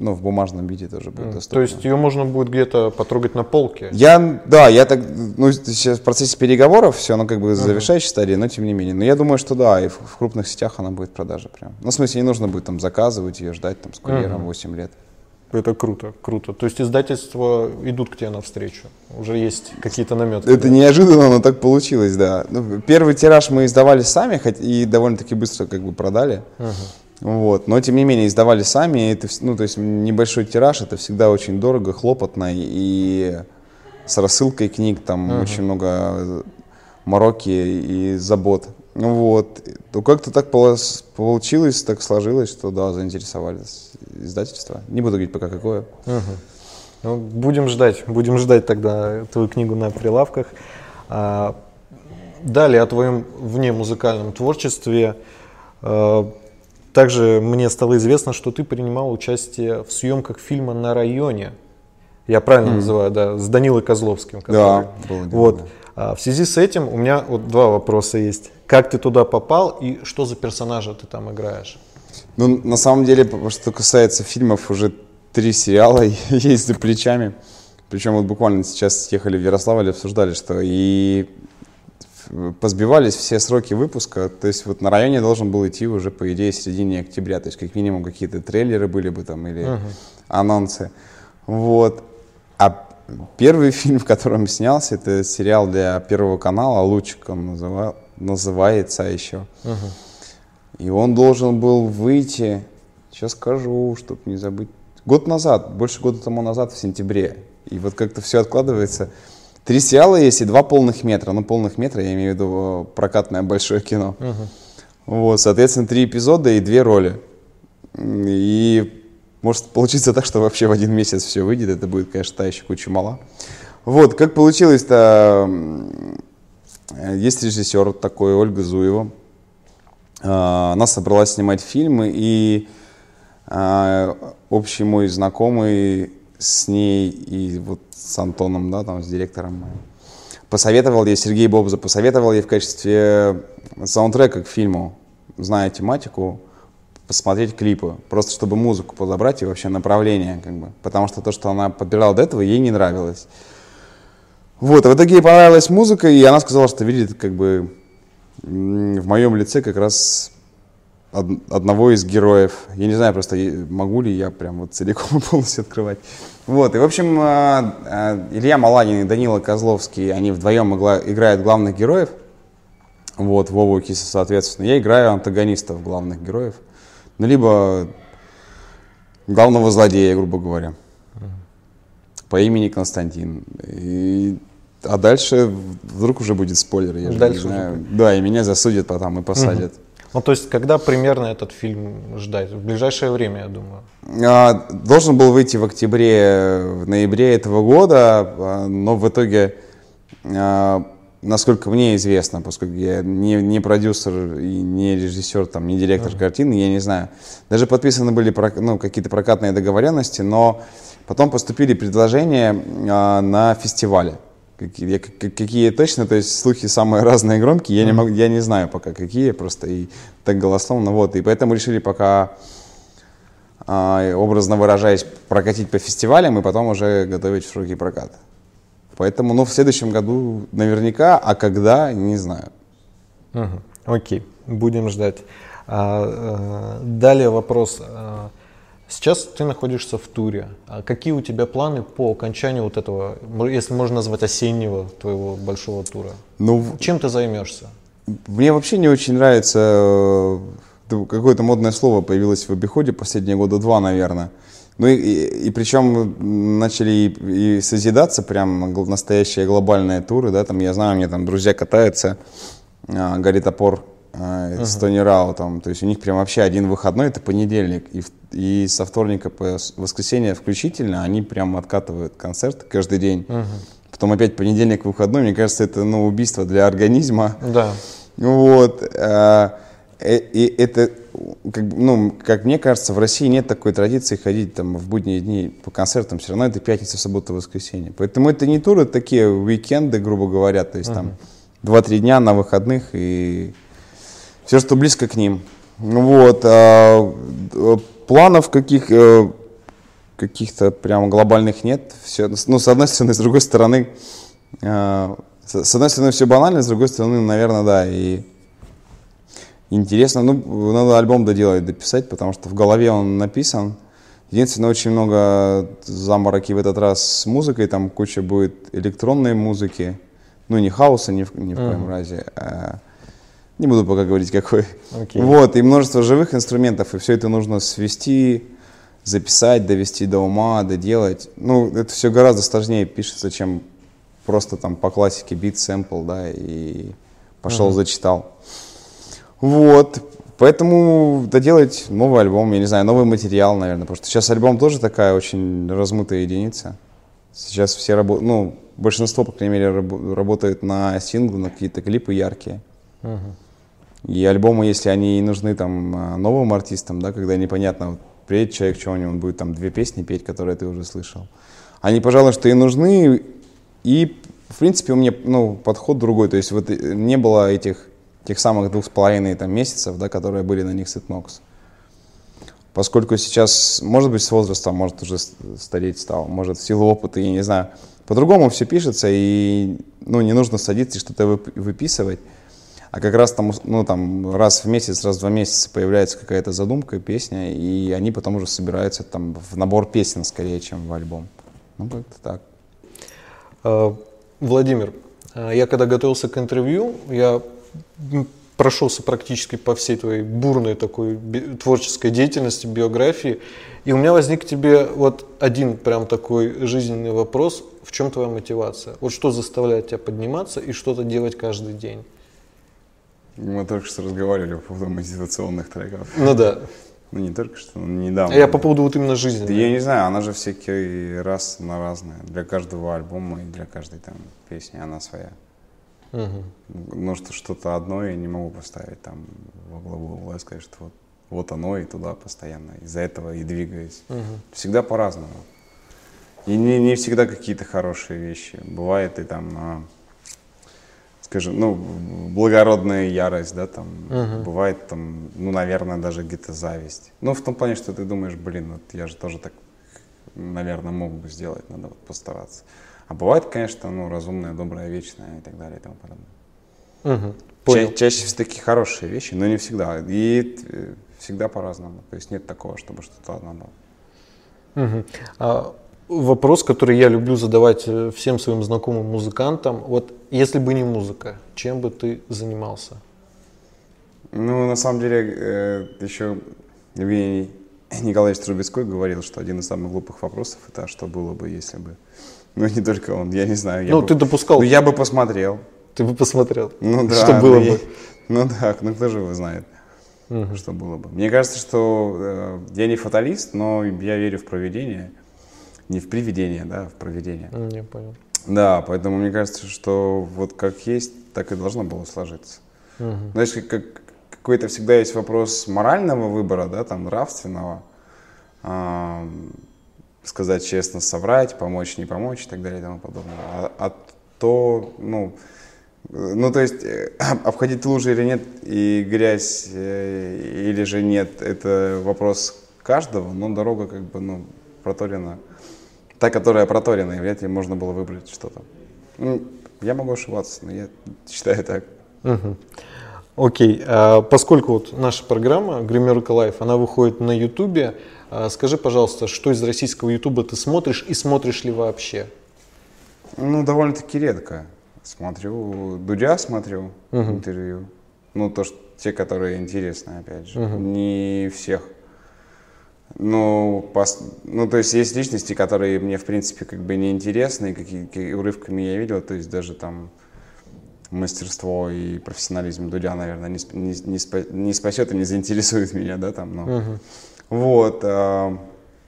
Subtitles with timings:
[0.02, 1.32] ну, в бумажном виде тоже будет mm.
[1.34, 1.56] доступно.
[1.56, 3.88] То есть ее можно будет где-то потрогать на полке?
[3.92, 5.00] Я, да, я так,
[5.36, 7.54] ну, сейчас в процессе переговоров все, оно как бы uh-huh.
[7.54, 8.94] завершающей стадии, но тем не менее.
[8.94, 11.74] Но я думаю, что да, и в, в крупных сетях она будет в продаже прям.
[11.80, 14.46] Ну, в смысле, не нужно будет там заказывать ее, ждать там с курьером uh-huh.
[14.46, 14.90] 8 лет.
[15.52, 16.54] Это круто, круто.
[16.54, 18.88] То есть издательства идут к тебе навстречу.
[19.18, 20.48] Уже есть какие-то наметки.
[20.48, 20.68] Это да?
[20.70, 22.46] неожиданно, но так получилось, да.
[22.48, 26.42] Ну, первый тираж мы издавали сами, хоть и довольно-таки быстро как бы продали.
[26.58, 26.72] Uh-huh.
[27.22, 27.68] Вот.
[27.68, 29.12] Но тем не менее издавали сами.
[29.12, 32.50] Это, ну, то есть небольшой тираж, это всегда очень дорого, хлопотно.
[32.52, 33.38] И
[34.04, 35.42] с рассылкой книг там uh-huh.
[35.42, 36.42] очень много
[37.04, 38.68] мороки и забот.
[38.94, 39.60] Вот.
[39.92, 43.92] То как-то так получилось, так сложилось, что да, заинтересовались.
[44.20, 44.82] издательство.
[44.88, 45.80] Не буду говорить пока какое.
[46.06, 46.20] Угу.
[47.04, 50.48] Ну, будем ждать, будем ждать тогда твою книгу на прилавках.
[51.08, 51.56] А,
[52.42, 55.16] далее о твоем вне музыкальном творчестве.
[55.80, 56.30] А,
[56.92, 61.52] также мне стало известно, что ты принимал участие в съемках фильма «На районе».
[62.26, 62.76] Я правильно mm.
[62.76, 64.40] называю, да, с Данилой Козловским.
[64.40, 65.56] Который, да, было дело, Вот.
[65.58, 65.64] Да.
[65.94, 68.50] А, в связи с этим у меня вот два вопроса есть.
[68.66, 71.78] Как ты туда попал и что за персонажа ты там играешь?
[72.36, 74.92] Ну, на самом деле, что касается фильмов, уже
[75.32, 77.34] три сериала есть за плечами.
[77.90, 81.28] Причем вот буквально сейчас ехали в Ярославль, обсуждали, что и
[82.60, 84.28] позбивались все сроки выпуска.
[84.28, 87.40] То есть вот на районе должен был идти уже, по идее, в середине октября.
[87.40, 89.80] То есть как минимум какие-то трейлеры были бы там или uh-huh.
[90.28, 90.90] анонсы.
[91.46, 92.02] Вот.
[92.58, 92.88] А
[93.36, 99.46] первый фильм, в котором снялся, это сериал для Первого канала «Лучик» он называл, называется еще.
[99.64, 99.76] Uh-huh.
[100.78, 102.64] И он должен был выйти,
[103.10, 104.68] сейчас скажу, чтобы не забыть,
[105.04, 107.44] год назад, больше года тому назад, в сентябре.
[107.68, 109.10] И вот как-то все откладывается.
[109.64, 111.32] Три сериала есть и два полных метра.
[111.32, 114.16] Ну, полных метра, я имею в виду э, прокатное большое кино.
[114.18, 114.46] Uh-huh.
[115.06, 117.20] Вот, соответственно, три эпизода и две роли.
[117.96, 119.04] И
[119.42, 121.68] может получиться так, что вообще в один месяц все выйдет.
[121.68, 123.20] Это будет, конечно, та еще куча мала.
[123.84, 125.50] Вот, как получилось-то,
[127.14, 129.10] есть режиссер такой, Ольга Зуева.
[130.22, 132.68] А, она собралась снимать фильмы, и
[133.46, 134.16] а,
[134.50, 139.64] общий мой знакомый с ней и вот с Антоном, да, там, с директором,
[140.50, 143.42] посоветовал ей, Сергей Бобза посоветовал ей в качестве
[143.84, 144.98] саундтрека к фильму,
[145.38, 146.40] зная тематику,
[147.06, 151.50] посмотреть клипы, просто чтобы музыку подобрать и вообще направление, как бы, потому что то, что
[151.50, 153.28] она подбирала до этого, ей не нравилось.
[154.60, 157.72] Вот, а в итоге ей понравилась музыка, и она сказала, что видит, как бы,
[158.42, 160.31] в моем лице как раз
[161.12, 162.66] одного из героев.
[162.74, 163.36] Я не знаю просто,
[163.68, 165.98] могу ли я прям вот целиком и полностью открывать.
[166.46, 171.76] Вот, и в общем, а, а, Илья Маланин и Данила Козловский, они вдвоем играют главных
[171.76, 172.08] героев.
[173.16, 174.66] Вот, Вову Киса, соответственно.
[174.66, 176.54] Я играю антагонистов главных героев.
[177.18, 177.88] Ну, либо
[179.26, 180.72] главного злодея, грубо говоря.
[182.30, 183.44] По имени Константин.
[183.66, 184.38] И
[184.84, 187.72] а дальше вдруг уже будет спойлер, я дальше же не знаю.
[187.74, 187.82] Уже...
[187.92, 189.72] Да, и меня засудят потом и посадят.
[189.72, 189.81] Угу.
[190.14, 192.52] Ну, то есть, когда примерно этот фильм ждать?
[192.52, 193.82] В ближайшее время, я думаю.
[194.26, 199.56] А, должен был выйти в октябре, в ноябре этого года, а, но в итоге,
[200.24, 200.84] а,
[201.22, 206.18] насколько мне известно, поскольку я не, не продюсер и не режиссер, там, не директор uh-huh.
[206.18, 207.08] картины, я не знаю.
[207.48, 210.60] Даже подписаны были ну, какие-то прокатные договоренности, но
[211.06, 214.18] потом поступили предложения на фестивале.
[214.68, 218.68] Какие, какие точно, то есть слухи самые разные громкие, я не, могу, я не знаю
[218.68, 219.88] пока какие, просто и
[220.24, 222.32] так голословно, вот, и поэтому решили пока,
[223.66, 228.12] а, образно выражаясь, прокатить по фестивалям и потом уже готовить в широкий прокат.
[228.96, 232.50] Поэтому, ну, в следующем году наверняка, а когда, не знаю.
[233.34, 233.62] Угу.
[233.86, 235.18] Окей, будем ждать.
[235.66, 237.80] А, а, далее вопрос.
[237.80, 238.30] А,
[238.92, 240.48] Сейчас ты находишься в туре.
[240.66, 243.16] А какие у тебя планы по окончанию вот этого,
[243.48, 246.10] если можно назвать осеннего твоего большого тура?
[246.38, 247.68] Ну, Чем ты займешься?
[248.26, 249.58] Мне вообще не очень нравится,
[250.90, 254.30] э, какое-то модное слово появилось в обиходе последние года два, наверное.
[254.76, 260.58] Ну и, и, и причем начали и, и созидаться прям настоящие глобальные туры, да, там
[260.58, 262.18] я знаю, мне там друзья катаются,
[262.88, 263.16] а,
[264.12, 264.64] горит опор uh-huh.
[264.64, 265.60] с Тони Раутом.
[265.60, 267.86] То есть у них прям вообще один выходной, это понедельник.
[267.92, 273.24] И, и со вторника по воскресенье включительно они прям откатывают концерт каждый день.
[273.28, 273.44] Uh-huh.
[273.90, 275.22] Потом опять понедельник выходной.
[275.22, 277.36] Мне кажется, это ну, убийство для организма.
[277.42, 277.72] Да.
[278.16, 278.82] Вот.
[278.96, 279.58] А,
[280.00, 280.90] э, и это,
[281.52, 285.54] как, ну, как мне кажется, в России нет такой традиции ходить там в будние дни
[285.62, 286.18] по концертам.
[286.18, 287.92] Все равно это пятница, суббота, воскресенье.
[287.96, 290.64] Поэтому это не туры, это такие уикенды, грубо говоря.
[290.64, 290.94] То есть uh-huh.
[290.94, 291.12] там
[291.62, 293.54] 2-3 дня на выходных и
[294.44, 295.42] все, что близко к ним.
[295.78, 296.44] Вот.
[296.44, 297.12] А,
[298.06, 299.30] планов каких, э,
[300.16, 301.92] каких-то прям глобальных нет.
[302.04, 303.88] Все, ну, с одной стороны, с другой стороны,
[304.62, 308.22] а, с одной стороны, все банально, с другой стороны, наверное, да, и
[309.70, 310.22] интересно.
[310.22, 313.76] Ну, надо альбом доделать, дописать, потому что в голове он написан.
[314.30, 319.98] Единственное, очень много замороки в этот раз с музыкой, там куча будет электронной музыки,
[320.48, 321.68] ну, не хаоса ни в, ни в mm-hmm.
[321.68, 322.78] коем разе, а
[323.58, 324.64] не буду пока говорить, какой.
[324.92, 325.22] Okay.
[325.22, 328.44] Вот, и множество живых инструментов, и все это нужно свести,
[329.04, 331.28] записать, довести до ума, доделать.
[331.36, 333.62] Ну, это все гораздо сложнее пишется, чем
[334.26, 336.92] просто там по классике бит, сэмпл, да, и
[337.40, 337.74] пошел, uh-huh.
[337.74, 338.32] зачитал.
[339.40, 340.00] Вот.
[340.38, 344.80] Поэтому доделать новый альбом, я не знаю, новый материал, наверное, потому что сейчас альбом тоже
[344.80, 346.76] такая очень размытая единица.
[347.32, 352.12] Сейчас все работают, ну, большинство, по крайней мере, раб- работают на синглы, на какие-то клипы
[352.14, 352.60] яркие.
[354.08, 358.80] И альбомы, если они нужны там а, новым артистам, да, когда непонятно, вот, приедет человек,
[358.80, 361.28] что у него он будет там две песни петь, которые ты уже слышал.
[361.80, 363.22] Они, пожалуй, что и нужны,
[363.84, 364.16] и,
[364.48, 367.86] в принципе, у меня, ну, подход другой, то есть вот э, не было этих,
[368.24, 371.40] тех самых двух с половиной там месяцев, да, которые были на них Ситмокс.
[372.74, 377.20] Поскольку сейчас, может быть, с возрастом, может, уже с- стареть стал, может, в силу опыта,
[377.20, 377.68] я не знаю,
[378.06, 382.18] по-другому все пишется, и, ну, не нужно садиться и что-то вып- выписывать.
[382.92, 386.52] А как раз там, ну, там, раз в месяц, раз в два месяца появляется какая-то
[386.52, 391.26] задумка, песня, и они потом уже собираются там в набор песен скорее, чем в альбом.
[391.78, 392.40] Ну, как-то так.
[393.64, 393.94] Э,
[394.40, 394.92] Владимир,
[395.34, 397.40] э, я когда готовился к интервью, я
[398.58, 401.18] прошелся практически по всей твоей бурной такой
[401.62, 403.40] творческой деятельности, биографии,
[403.86, 408.28] и у меня возник к тебе вот один прям такой жизненный вопрос, в чем твоя
[408.28, 408.96] мотивация?
[409.00, 412.04] Вот что заставляет тебя подниматься и что-то делать каждый день?
[413.36, 416.08] Мы только что разговаривали по поводу мотивационных треков.
[416.16, 416.60] Ну да.
[417.12, 418.34] Ну, не только что, но недавно.
[418.34, 419.46] А я по поводу вот именно жизни.
[419.46, 422.20] Да я не знаю, она же всякий раз на разная.
[422.22, 424.14] Для каждого альбома и для каждой там
[424.48, 425.30] песни она своя.
[426.12, 426.44] Мгм.
[426.68, 429.26] Ну, что что-то одно я не могу поставить там
[429.70, 430.92] во главу угла и сказать, что вот,
[431.28, 432.72] вот оно и туда постоянно.
[432.82, 434.02] Из-за этого и двигаюсь.
[434.08, 434.40] Мгм.
[434.52, 435.28] Всегда по-разному.
[436.46, 438.58] И не, не всегда какие-то хорошие вещи.
[438.64, 439.82] Бывает и там, а,
[441.32, 441.74] скажем, ну,
[442.34, 444.42] благородная ярость, да, там, Мгм.
[444.42, 447.10] бывает там, ну, наверное, даже где-то зависть.
[447.22, 449.54] Ну, в том плане, что ты думаешь, блин, вот я же тоже так,
[450.34, 452.64] наверное, мог бы сделать, надо вот постараться.
[453.08, 456.26] А бывает, конечно, ну, разумная, добрая, вечная и так далее и тому подобное.
[457.30, 457.92] Ча- Понял.
[457.94, 460.04] чаще все-таки хорошие вещи, но не всегда.
[460.06, 462.02] И э, всегда по-разному.
[462.10, 464.84] То есть нет такого, чтобы что-то одно было.
[464.84, 465.04] Мгм.
[465.38, 465.74] А,
[466.20, 469.78] вопрос, который я люблю задавать э, всем своим знакомым музыкантам.
[469.86, 472.96] Вот если бы не музыка, чем бы ты занимался?
[474.32, 476.38] Ну, на самом деле, э, еще
[476.94, 477.50] Евгений
[478.02, 481.78] Николаевич Трубецкой говорил, что один из самых глупых вопросов это «А что было бы, если
[481.78, 481.96] бы.
[482.54, 483.86] Ну, не только он, я не знаю.
[483.86, 485.58] я ну, бы- ты допускал, Ну, я бы посмотрел.
[485.94, 487.14] ты бы посмотрел, Ну да.
[487.14, 487.80] что было ну, бы.
[488.28, 489.64] Ну да, ну кто же его знает,
[490.28, 490.56] Мгм.
[490.56, 491.08] что было бы.
[491.10, 495.12] Мне кажется, что э, я не фаталист, но я верю в проведение.
[495.92, 497.50] Не в привидение, да, а в проведение.
[497.52, 498.14] М, Я понял.
[498.46, 502.60] Да, поэтому мне кажется, что вот как есть, так и должно было сложиться.
[502.98, 503.32] Мгм.
[503.32, 507.82] Знаешь, как, как- какой-то всегда есть вопрос морального выбора, да, там, нравственного.
[508.62, 509.50] Ам,
[510.24, 513.34] сказать честно, соврать, помочь, не помочь и так далее и тому подобное.
[513.52, 513.94] А, а
[514.38, 515.34] то, ну,
[516.08, 517.10] э, ну, то есть, э,
[517.44, 523.86] обходить лужи или нет, и грязь э, или же нет, это вопрос каждого, но дорога
[523.88, 524.46] как бы, ну,
[524.82, 525.38] проторена.
[526.22, 528.62] Та, которая проторена, и вряд ли можно было выбрать что-то.
[529.18, 529.42] Ну,
[529.80, 530.86] я могу ошибаться, но я
[531.28, 531.82] считаю так.
[532.22, 532.56] Мгм.
[533.34, 537.96] Окей, а поскольку вот наша программа Гримерка Life, она выходит на Ютубе,
[538.30, 542.26] а скажи, пожалуйста, что из российского Ютуба ты смотришь и смотришь ли вообще?
[543.36, 544.66] Ну, довольно-таки редко.
[545.02, 547.86] Смотрю, Дудя смотрю интервью.
[548.34, 550.60] Ну, то, что те, которые интересны, опять же.
[550.60, 551.82] Не всех.
[553.18, 557.74] Ну, пос- ну, то есть есть личности, которые мне, в принципе, как бы не интересны,
[557.74, 560.10] какие, урывками я видел, то есть даже там
[561.10, 566.16] мастерство и профессионализм Дудя, наверное, не, не, не, спа- не спасет и не заинтересует меня,
[566.16, 566.98] да, там, ну.
[567.50, 568.00] Вот.
[568.02, 568.58] А,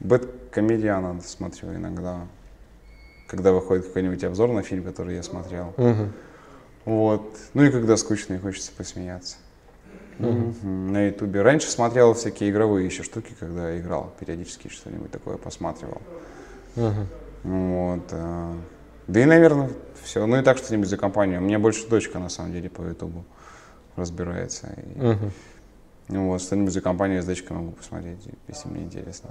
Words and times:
Бэткомедиана 0.01 1.21
смотрю 1.25 1.75
иногда, 1.75 2.27
когда 3.27 3.53
выходит 3.53 3.87
какой-нибудь 3.87 4.23
обзор 4.23 4.53
на 4.53 4.63
фильм, 4.63 4.85
который 4.85 5.17
я 5.17 5.23
смотрел. 5.23 5.73
Мгм. 5.79 6.13
Вот. 6.85 7.39
Ну 7.55 7.65
и 7.65 7.71
когда 7.71 7.97
скучно 7.97 8.35
и 8.35 8.39
хочется 8.39 8.71
посмеяться. 8.77 9.37
Мгм. 10.19 10.93
На 10.93 11.07
ютубе. 11.09 11.43
Раньше 11.43 11.69
смотрел 11.71 12.15
всякие 12.15 12.51
игровые 12.51 12.87
еще 12.87 13.03
штуки, 13.03 13.35
когда 13.39 13.77
играл, 13.79 14.13
периодически 14.21 14.69
что-нибудь 14.69 15.11
такое 15.11 15.37
посматривал. 15.37 16.01
Мгм. 16.77 17.07
Вот. 17.43 18.05
а, 18.13 18.57
Да 19.07 19.21
и, 19.21 19.25
наверное, 19.25 19.71
все. 20.03 20.25
Ну 20.27 20.39
и 20.39 20.43
так 20.43 20.59
что-нибудь 20.59 20.89
за 20.89 20.97
компанию. 20.97 21.41
У 21.41 21.45
меня 21.45 21.59
больше 21.59 21.87
дочка, 21.89 22.19
на 22.19 22.29
самом 22.29 22.53
деле, 22.53 22.71
по 22.71 22.83
ютубу 22.83 23.25
разбирается. 23.97 24.69
И, 24.97 24.99
Мгм. 25.01 25.31
ну 26.09 26.29
вот, 26.29 26.41
что-нибудь 26.43 26.73
за 26.73 26.81
компанию 26.81 27.23
с 27.23 27.27
дочкой 27.27 27.57
могу 27.57 27.73
посмотреть, 27.73 28.27
если 28.49 28.69
мне 28.69 28.83
интересно. 28.85 29.31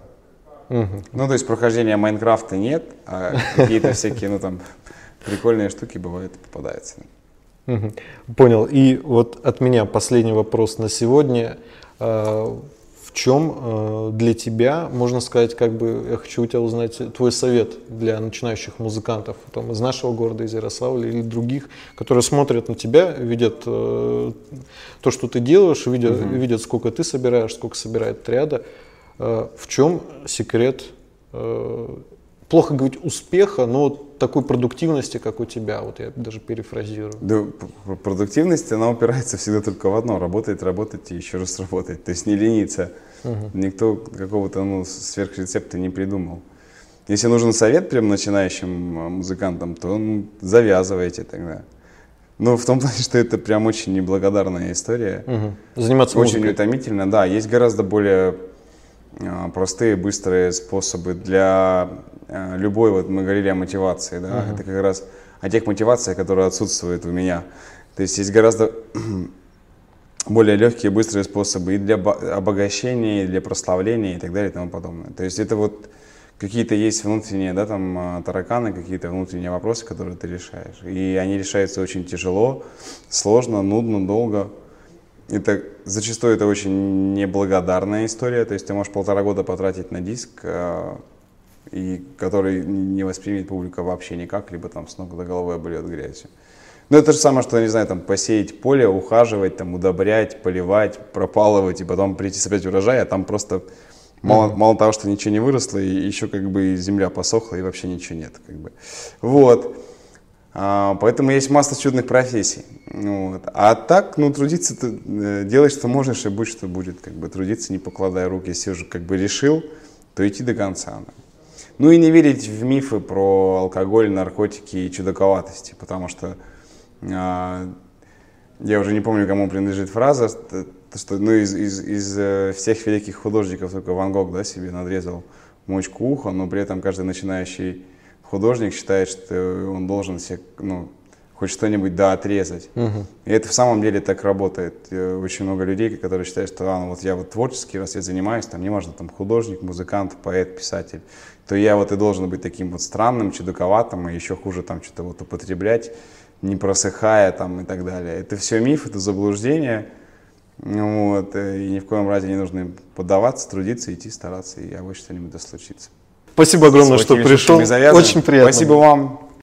Мгм. 0.69 1.03
Ну, 1.11 1.27
то 1.27 1.33
есть 1.33 1.45
прохождения 1.47 1.97
Майнкрафта 1.97 2.55
нет, 2.57 2.83
а 3.05 3.35
какие-то 3.55 3.93
всякие, 3.93 4.29
ну, 4.29 4.39
там, 4.39 4.59
прикольные 5.25 5.69
штуки 5.69 5.97
бывают 5.97 6.35
и 6.35 6.37
попадаются. 6.39 7.01
Понял. 8.35 8.65
И 8.65 8.97
вот 8.97 9.39
от 9.45 9.61
меня 9.61 9.85
последний 9.85 10.33
вопрос 10.33 10.77
на 10.77 10.89
сегодня. 10.89 11.57
А, 11.99 12.57
В 13.03 13.15
чем 13.15 13.55
э, 13.55 14.09
для 14.13 14.33
тебя, 14.33 14.89
можно 14.91 15.21
сказать, 15.21 15.55
как 15.55 15.71
бы 15.77 16.03
я 16.09 16.17
хочу 16.17 16.41
у 16.41 16.47
тебя 16.47 16.61
узнать 16.61 16.97
твой 17.13 17.31
совет 17.31 17.69
для 17.87 18.19
начинающих 18.19 18.79
музыкантов 18.79 19.37
там, 19.53 19.71
из 19.71 19.79
нашего 19.79 20.13
города, 20.13 20.43
из 20.43 20.53
Ярославля 20.53 21.07
или 21.09 21.21
других, 21.21 21.69
которые 21.95 22.23
смотрят 22.23 22.69
на 22.69 22.75
тебя, 22.75 23.11
видят 23.11 23.63
э, 23.67 24.31
то, 25.01 25.11
что 25.11 25.27
ты 25.27 25.39
делаешь, 25.41 25.85
видят, 25.85 26.19
видят, 26.21 26.61
сколько 26.61 26.89
ты 26.89 27.03
собираешь, 27.03 27.53
сколько 27.53 27.77
собирает 27.77 28.23
триада. 28.23 28.63
Э, 29.19 29.47
В 29.55 29.67
чем 29.67 30.01
секрет 30.25 30.83
э, 31.33 31.87
плохо 32.49 32.73
говорить 32.73 32.99
успеха, 33.05 33.67
но 33.67 33.89
такой 34.27 34.43
продуктивности, 34.43 35.17
как 35.17 35.39
у 35.39 35.45
тебя, 35.45 35.81
вот 35.81 35.99
я 35.99 36.11
даже 36.15 36.39
перефразирую. 36.39 37.13
Да, 37.19 37.45
продуктивность, 38.03 38.71
она 38.71 38.89
упирается 38.89 39.35
всегда 39.37 39.61
только 39.61 39.89
в 39.89 39.95
одно, 39.95 40.17
работать, 40.17 40.63
работать 40.63 41.11
и 41.11 41.15
еще 41.15 41.39
раз 41.39 41.59
работать, 41.59 42.03
то 42.05 42.11
есть 42.11 42.25
не 42.25 42.35
лениться. 42.35 42.91
Угу. 43.25 43.51
Никто 43.53 43.95
какого-то 43.95 44.63
ну, 44.63 44.85
сверхрецепта 44.85 45.77
не 45.77 45.89
придумал. 45.89 46.41
Если 47.09 47.27
нужен 47.27 47.51
совет 47.51 47.89
прям 47.89 48.07
начинающим 48.07 48.97
а, 48.97 49.09
музыкантам, 49.09 49.75
то 49.75 49.97
ну, 49.97 50.25
завязывайте 50.39 51.23
тогда. 51.23 51.63
Ну, 52.37 52.55
в 52.55 52.65
том 52.65 52.79
плане, 52.79 52.97
что 52.99 53.17
это 53.17 53.37
прям 53.37 53.65
очень 53.65 53.93
неблагодарная 53.93 54.71
история. 54.71 55.25
Угу. 55.27 55.81
Заниматься 55.83 56.17
Очень 56.17 56.37
музыкой. 56.37 56.53
утомительно, 56.53 57.11
да. 57.11 57.25
Есть 57.25 57.49
гораздо 57.49 57.83
более 57.83 58.35
простые, 59.53 59.95
быстрые 59.95 60.51
способы 60.51 61.13
для 61.13 61.89
а, 62.27 62.55
любой, 62.57 62.91
вот 62.91 63.09
мы 63.09 63.23
говорили 63.23 63.49
о 63.49 63.55
мотивации, 63.55 64.19
да, 64.19 64.39
угу. 64.39 64.53
это 64.53 64.63
как 64.63 64.81
раз 64.81 65.03
о 65.41 65.49
тех 65.49 65.65
мотивациях, 65.65 66.17
которые 66.17 66.47
отсутствуют 66.47 67.05
у 67.05 67.09
меня. 67.09 67.43
То 67.95 68.01
есть 68.01 68.17
есть 68.17 68.31
гораздо 68.31 68.71
более 70.25 70.55
легкие, 70.55 70.89
быстрые 70.89 71.23
способы 71.23 71.75
и 71.75 71.77
для 71.77 71.95
обогащения, 71.95 73.25
и 73.25 73.27
для 73.27 73.41
прославления 73.41 74.15
и 74.15 74.19
так 74.19 74.31
далее 74.31 74.49
и 74.49 74.53
тому 74.53 74.69
подобное. 74.69 75.11
То 75.11 75.23
есть 75.23 75.39
это 75.39 75.55
вот 75.55 75.89
какие-то 76.39 76.75
есть 76.75 77.03
внутренние, 77.03 77.53
да, 77.53 77.65
там 77.65 77.97
а, 77.97 78.21
тараканы, 78.23 78.73
какие-то 78.73 79.09
внутренние 79.09 79.51
вопросы, 79.51 79.85
которые 79.85 80.15
ты 80.17 80.27
решаешь. 80.27 80.81
И 80.83 81.17
они 81.21 81.37
решаются 81.37 81.81
очень 81.81 82.03
тяжело, 82.05 82.63
сложно, 83.09 83.61
нудно, 83.61 84.07
долго. 84.07 84.49
Это 85.29 85.63
зачастую 85.85 86.35
это 86.35 86.45
очень 86.45 87.13
неблагодарная 87.13 88.05
история, 88.05 88.45
то 88.45 88.53
есть 88.53 88.67
ты 88.67 88.73
можешь 88.73 88.91
полтора 88.91 89.23
года 89.23 89.43
потратить 89.43 89.91
на 89.91 90.01
диск, 90.01 90.41
а, 90.43 90.99
и 91.71 92.05
который 92.17 92.63
не 92.65 93.03
воспримет 93.03 93.47
публика 93.47 93.83
вообще 93.83 94.17
никак, 94.17 94.51
либо 94.51 94.69
там 94.69 94.87
с 94.87 94.97
ног 94.97 95.15
до 95.15 95.23
головы 95.23 95.53
обольет 95.53 95.85
грязью. 95.85 96.29
Ну, 96.89 96.97
это 96.97 97.13
же 97.13 97.17
самое, 97.17 97.43
что, 97.43 97.59
не 97.61 97.67
знаю, 97.67 97.87
там, 97.87 98.01
посеять 98.01 98.59
поле, 98.59 98.87
ухаживать, 98.87 99.55
там, 99.55 99.73
удобрять, 99.73 100.43
поливать, 100.43 100.99
пропалывать, 101.13 101.79
и 101.81 101.85
потом 101.85 102.15
прийти 102.15 102.39
собрать 102.39 102.65
урожай, 102.65 103.01
а 103.01 103.05
там 103.05 103.23
просто 103.23 103.63
Мало, 104.23 104.49
mm-hmm. 104.49 104.55
мало 104.55 104.77
того, 104.77 104.93
что 104.93 105.09
ничего 105.09 105.33
не 105.33 105.41
выросло, 105.41 105.79
и 105.79 105.85
еще 105.85 106.29
как 106.29 106.49
бы 106.49 106.77
земля 106.77 107.09
посохла, 107.09 107.57
и 107.57 107.61
вообще 107.61 107.89
ничего 107.89 108.17
нет. 108.17 108.31
Как 108.47 108.55
бы. 108.55 108.71
Вот. 109.21 109.75
А, 110.55 110.95
поэтому 110.95 111.31
есть 111.31 111.49
масса 111.49 111.79
чудных 111.79 112.05
профессий. 112.05 112.63
Вот. 112.91 113.41
А 113.53 113.73
так, 113.75 114.17
ну, 114.17 114.31
трудиться, 114.31 114.75
ты, 114.79 114.99
э, 115.05 115.43
делай, 115.45 115.69
что 115.69 115.87
можешь, 115.87 116.25
и 116.25 116.29
будь, 116.29 116.47
что 116.47 116.67
будет. 116.67 117.01
Как 117.01 117.13
бы, 117.13 117.27
трудиться, 117.27 117.73
не 117.73 117.79
покладая 117.79 118.29
рук. 118.29 118.47
Если 118.47 118.71
уже 118.71 118.85
как 118.85 119.01
бы 119.01 119.17
решил, 119.17 119.63
то 120.13 120.27
идти 120.27 120.43
до 120.43 120.53
конца. 120.53 121.01
Ну 121.79 121.89
и 121.89 121.97
не 121.97 122.11
верить 122.11 122.47
в 122.47 122.63
мифы 122.63 122.99
про 122.99 123.61
алкоголь, 123.61 124.11
наркотики 124.11 124.77
и 124.77 124.91
чудаковатости, 124.91 125.75
потому 125.79 126.07
что 126.07 126.37
а, 127.01 127.67
я 128.59 128.79
уже 128.79 128.93
не 128.93 129.01
помню, 129.01 129.25
кому 129.27 129.49
принадлежит 129.49 129.89
фраза, 129.89 130.29
что 130.29 131.17
ну, 131.17 131.31
из, 131.31 131.55
из, 131.55 131.79
из 131.79 132.15
э, 132.17 132.53
всех 132.55 132.85
великих 132.85 133.15
художников 133.15 133.71
только 133.71 133.93
Ван 133.93 134.11
Гог 134.11 134.31
да, 134.31 134.43
себе 134.43 134.69
надрезал 134.69 135.23
мочку 135.65 136.09
уха, 136.09 136.29
но 136.29 136.47
при 136.47 136.61
этом 136.61 136.79
каждый 136.79 137.05
начинающий 137.05 137.83
художник 138.33 138.73
считает, 138.73 139.09
что 139.09 139.69
он 139.69 139.85
должен 139.85 140.17
себе, 140.17 140.39
ну, 140.57 140.89
хоть 141.35 141.51
что-нибудь 141.51 141.95
да 141.95 142.13
отрезать. 142.13 142.67
Угу. 142.73 143.05
И 143.25 143.31
это 143.31 143.47
в 143.47 143.53
самом 143.53 143.79
деле 143.79 143.99
так 143.99 144.23
работает. 144.23 144.91
Очень 144.91 145.45
много 145.45 145.65
людей, 145.65 145.95
которые 145.97 146.25
считают, 146.25 146.49
что 146.49 146.67
а, 146.67 146.79
ну, 146.79 146.89
вот 146.89 147.03
я 147.03 147.15
вот 147.15 147.29
творческий, 147.29 147.77
раз 147.77 147.93
я 147.93 148.01
занимаюсь, 148.01 148.47
там 148.47 148.63
не 148.63 148.71
важно, 148.71 148.91
там 148.91 149.07
художник, 149.07 149.61
музыкант, 149.61 150.17
поэт, 150.23 150.57
писатель, 150.57 151.01
то 151.47 151.55
я 151.55 151.75
вот 151.75 151.91
и 151.91 151.95
должен 151.95 152.27
быть 152.27 152.41
таким 152.41 152.71
вот 152.71 152.81
странным, 152.81 153.31
чудаковатым, 153.31 154.09
и 154.09 154.15
еще 154.15 154.35
хуже 154.35 154.63
там 154.63 154.81
что-то 154.81 155.03
вот 155.03 155.21
употреблять, 155.21 155.91
не 156.41 156.55
просыхая 156.55 157.31
там 157.33 157.61
и 157.61 157.65
так 157.65 157.85
далее. 157.85 158.15
Это 158.15 158.35
все 158.35 158.59
миф, 158.59 158.87
это 158.87 158.97
заблуждение. 158.97 159.89
Вот, 160.57 161.35
э, 161.35 161.65
и 161.65 161.69
ни 161.69 161.79
в 161.79 161.85
коем 161.85 162.09
разе 162.09 162.29
не 162.29 162.35
нужно 162.35 162.71
поддаваться, 162.95 163.47
трудиться, 163.47 163.93
идти, 163.93 164.09
стараться, 164.09 164.59
и 164.59 164.73
обычно 164.73 165.03
что-нибудь 165.03 165.29
да 165.29 165.37
случится. 165.37 165.91
Спасибо 166.33 166.67
огромное, 166.67 166.97
что 166.97 167.15
пришел. 167.15 167.57
Очень 167.57 168.21
приятно. 168.21 168.51
Спасибо 168.51 168.73
вам. 168.73 169.19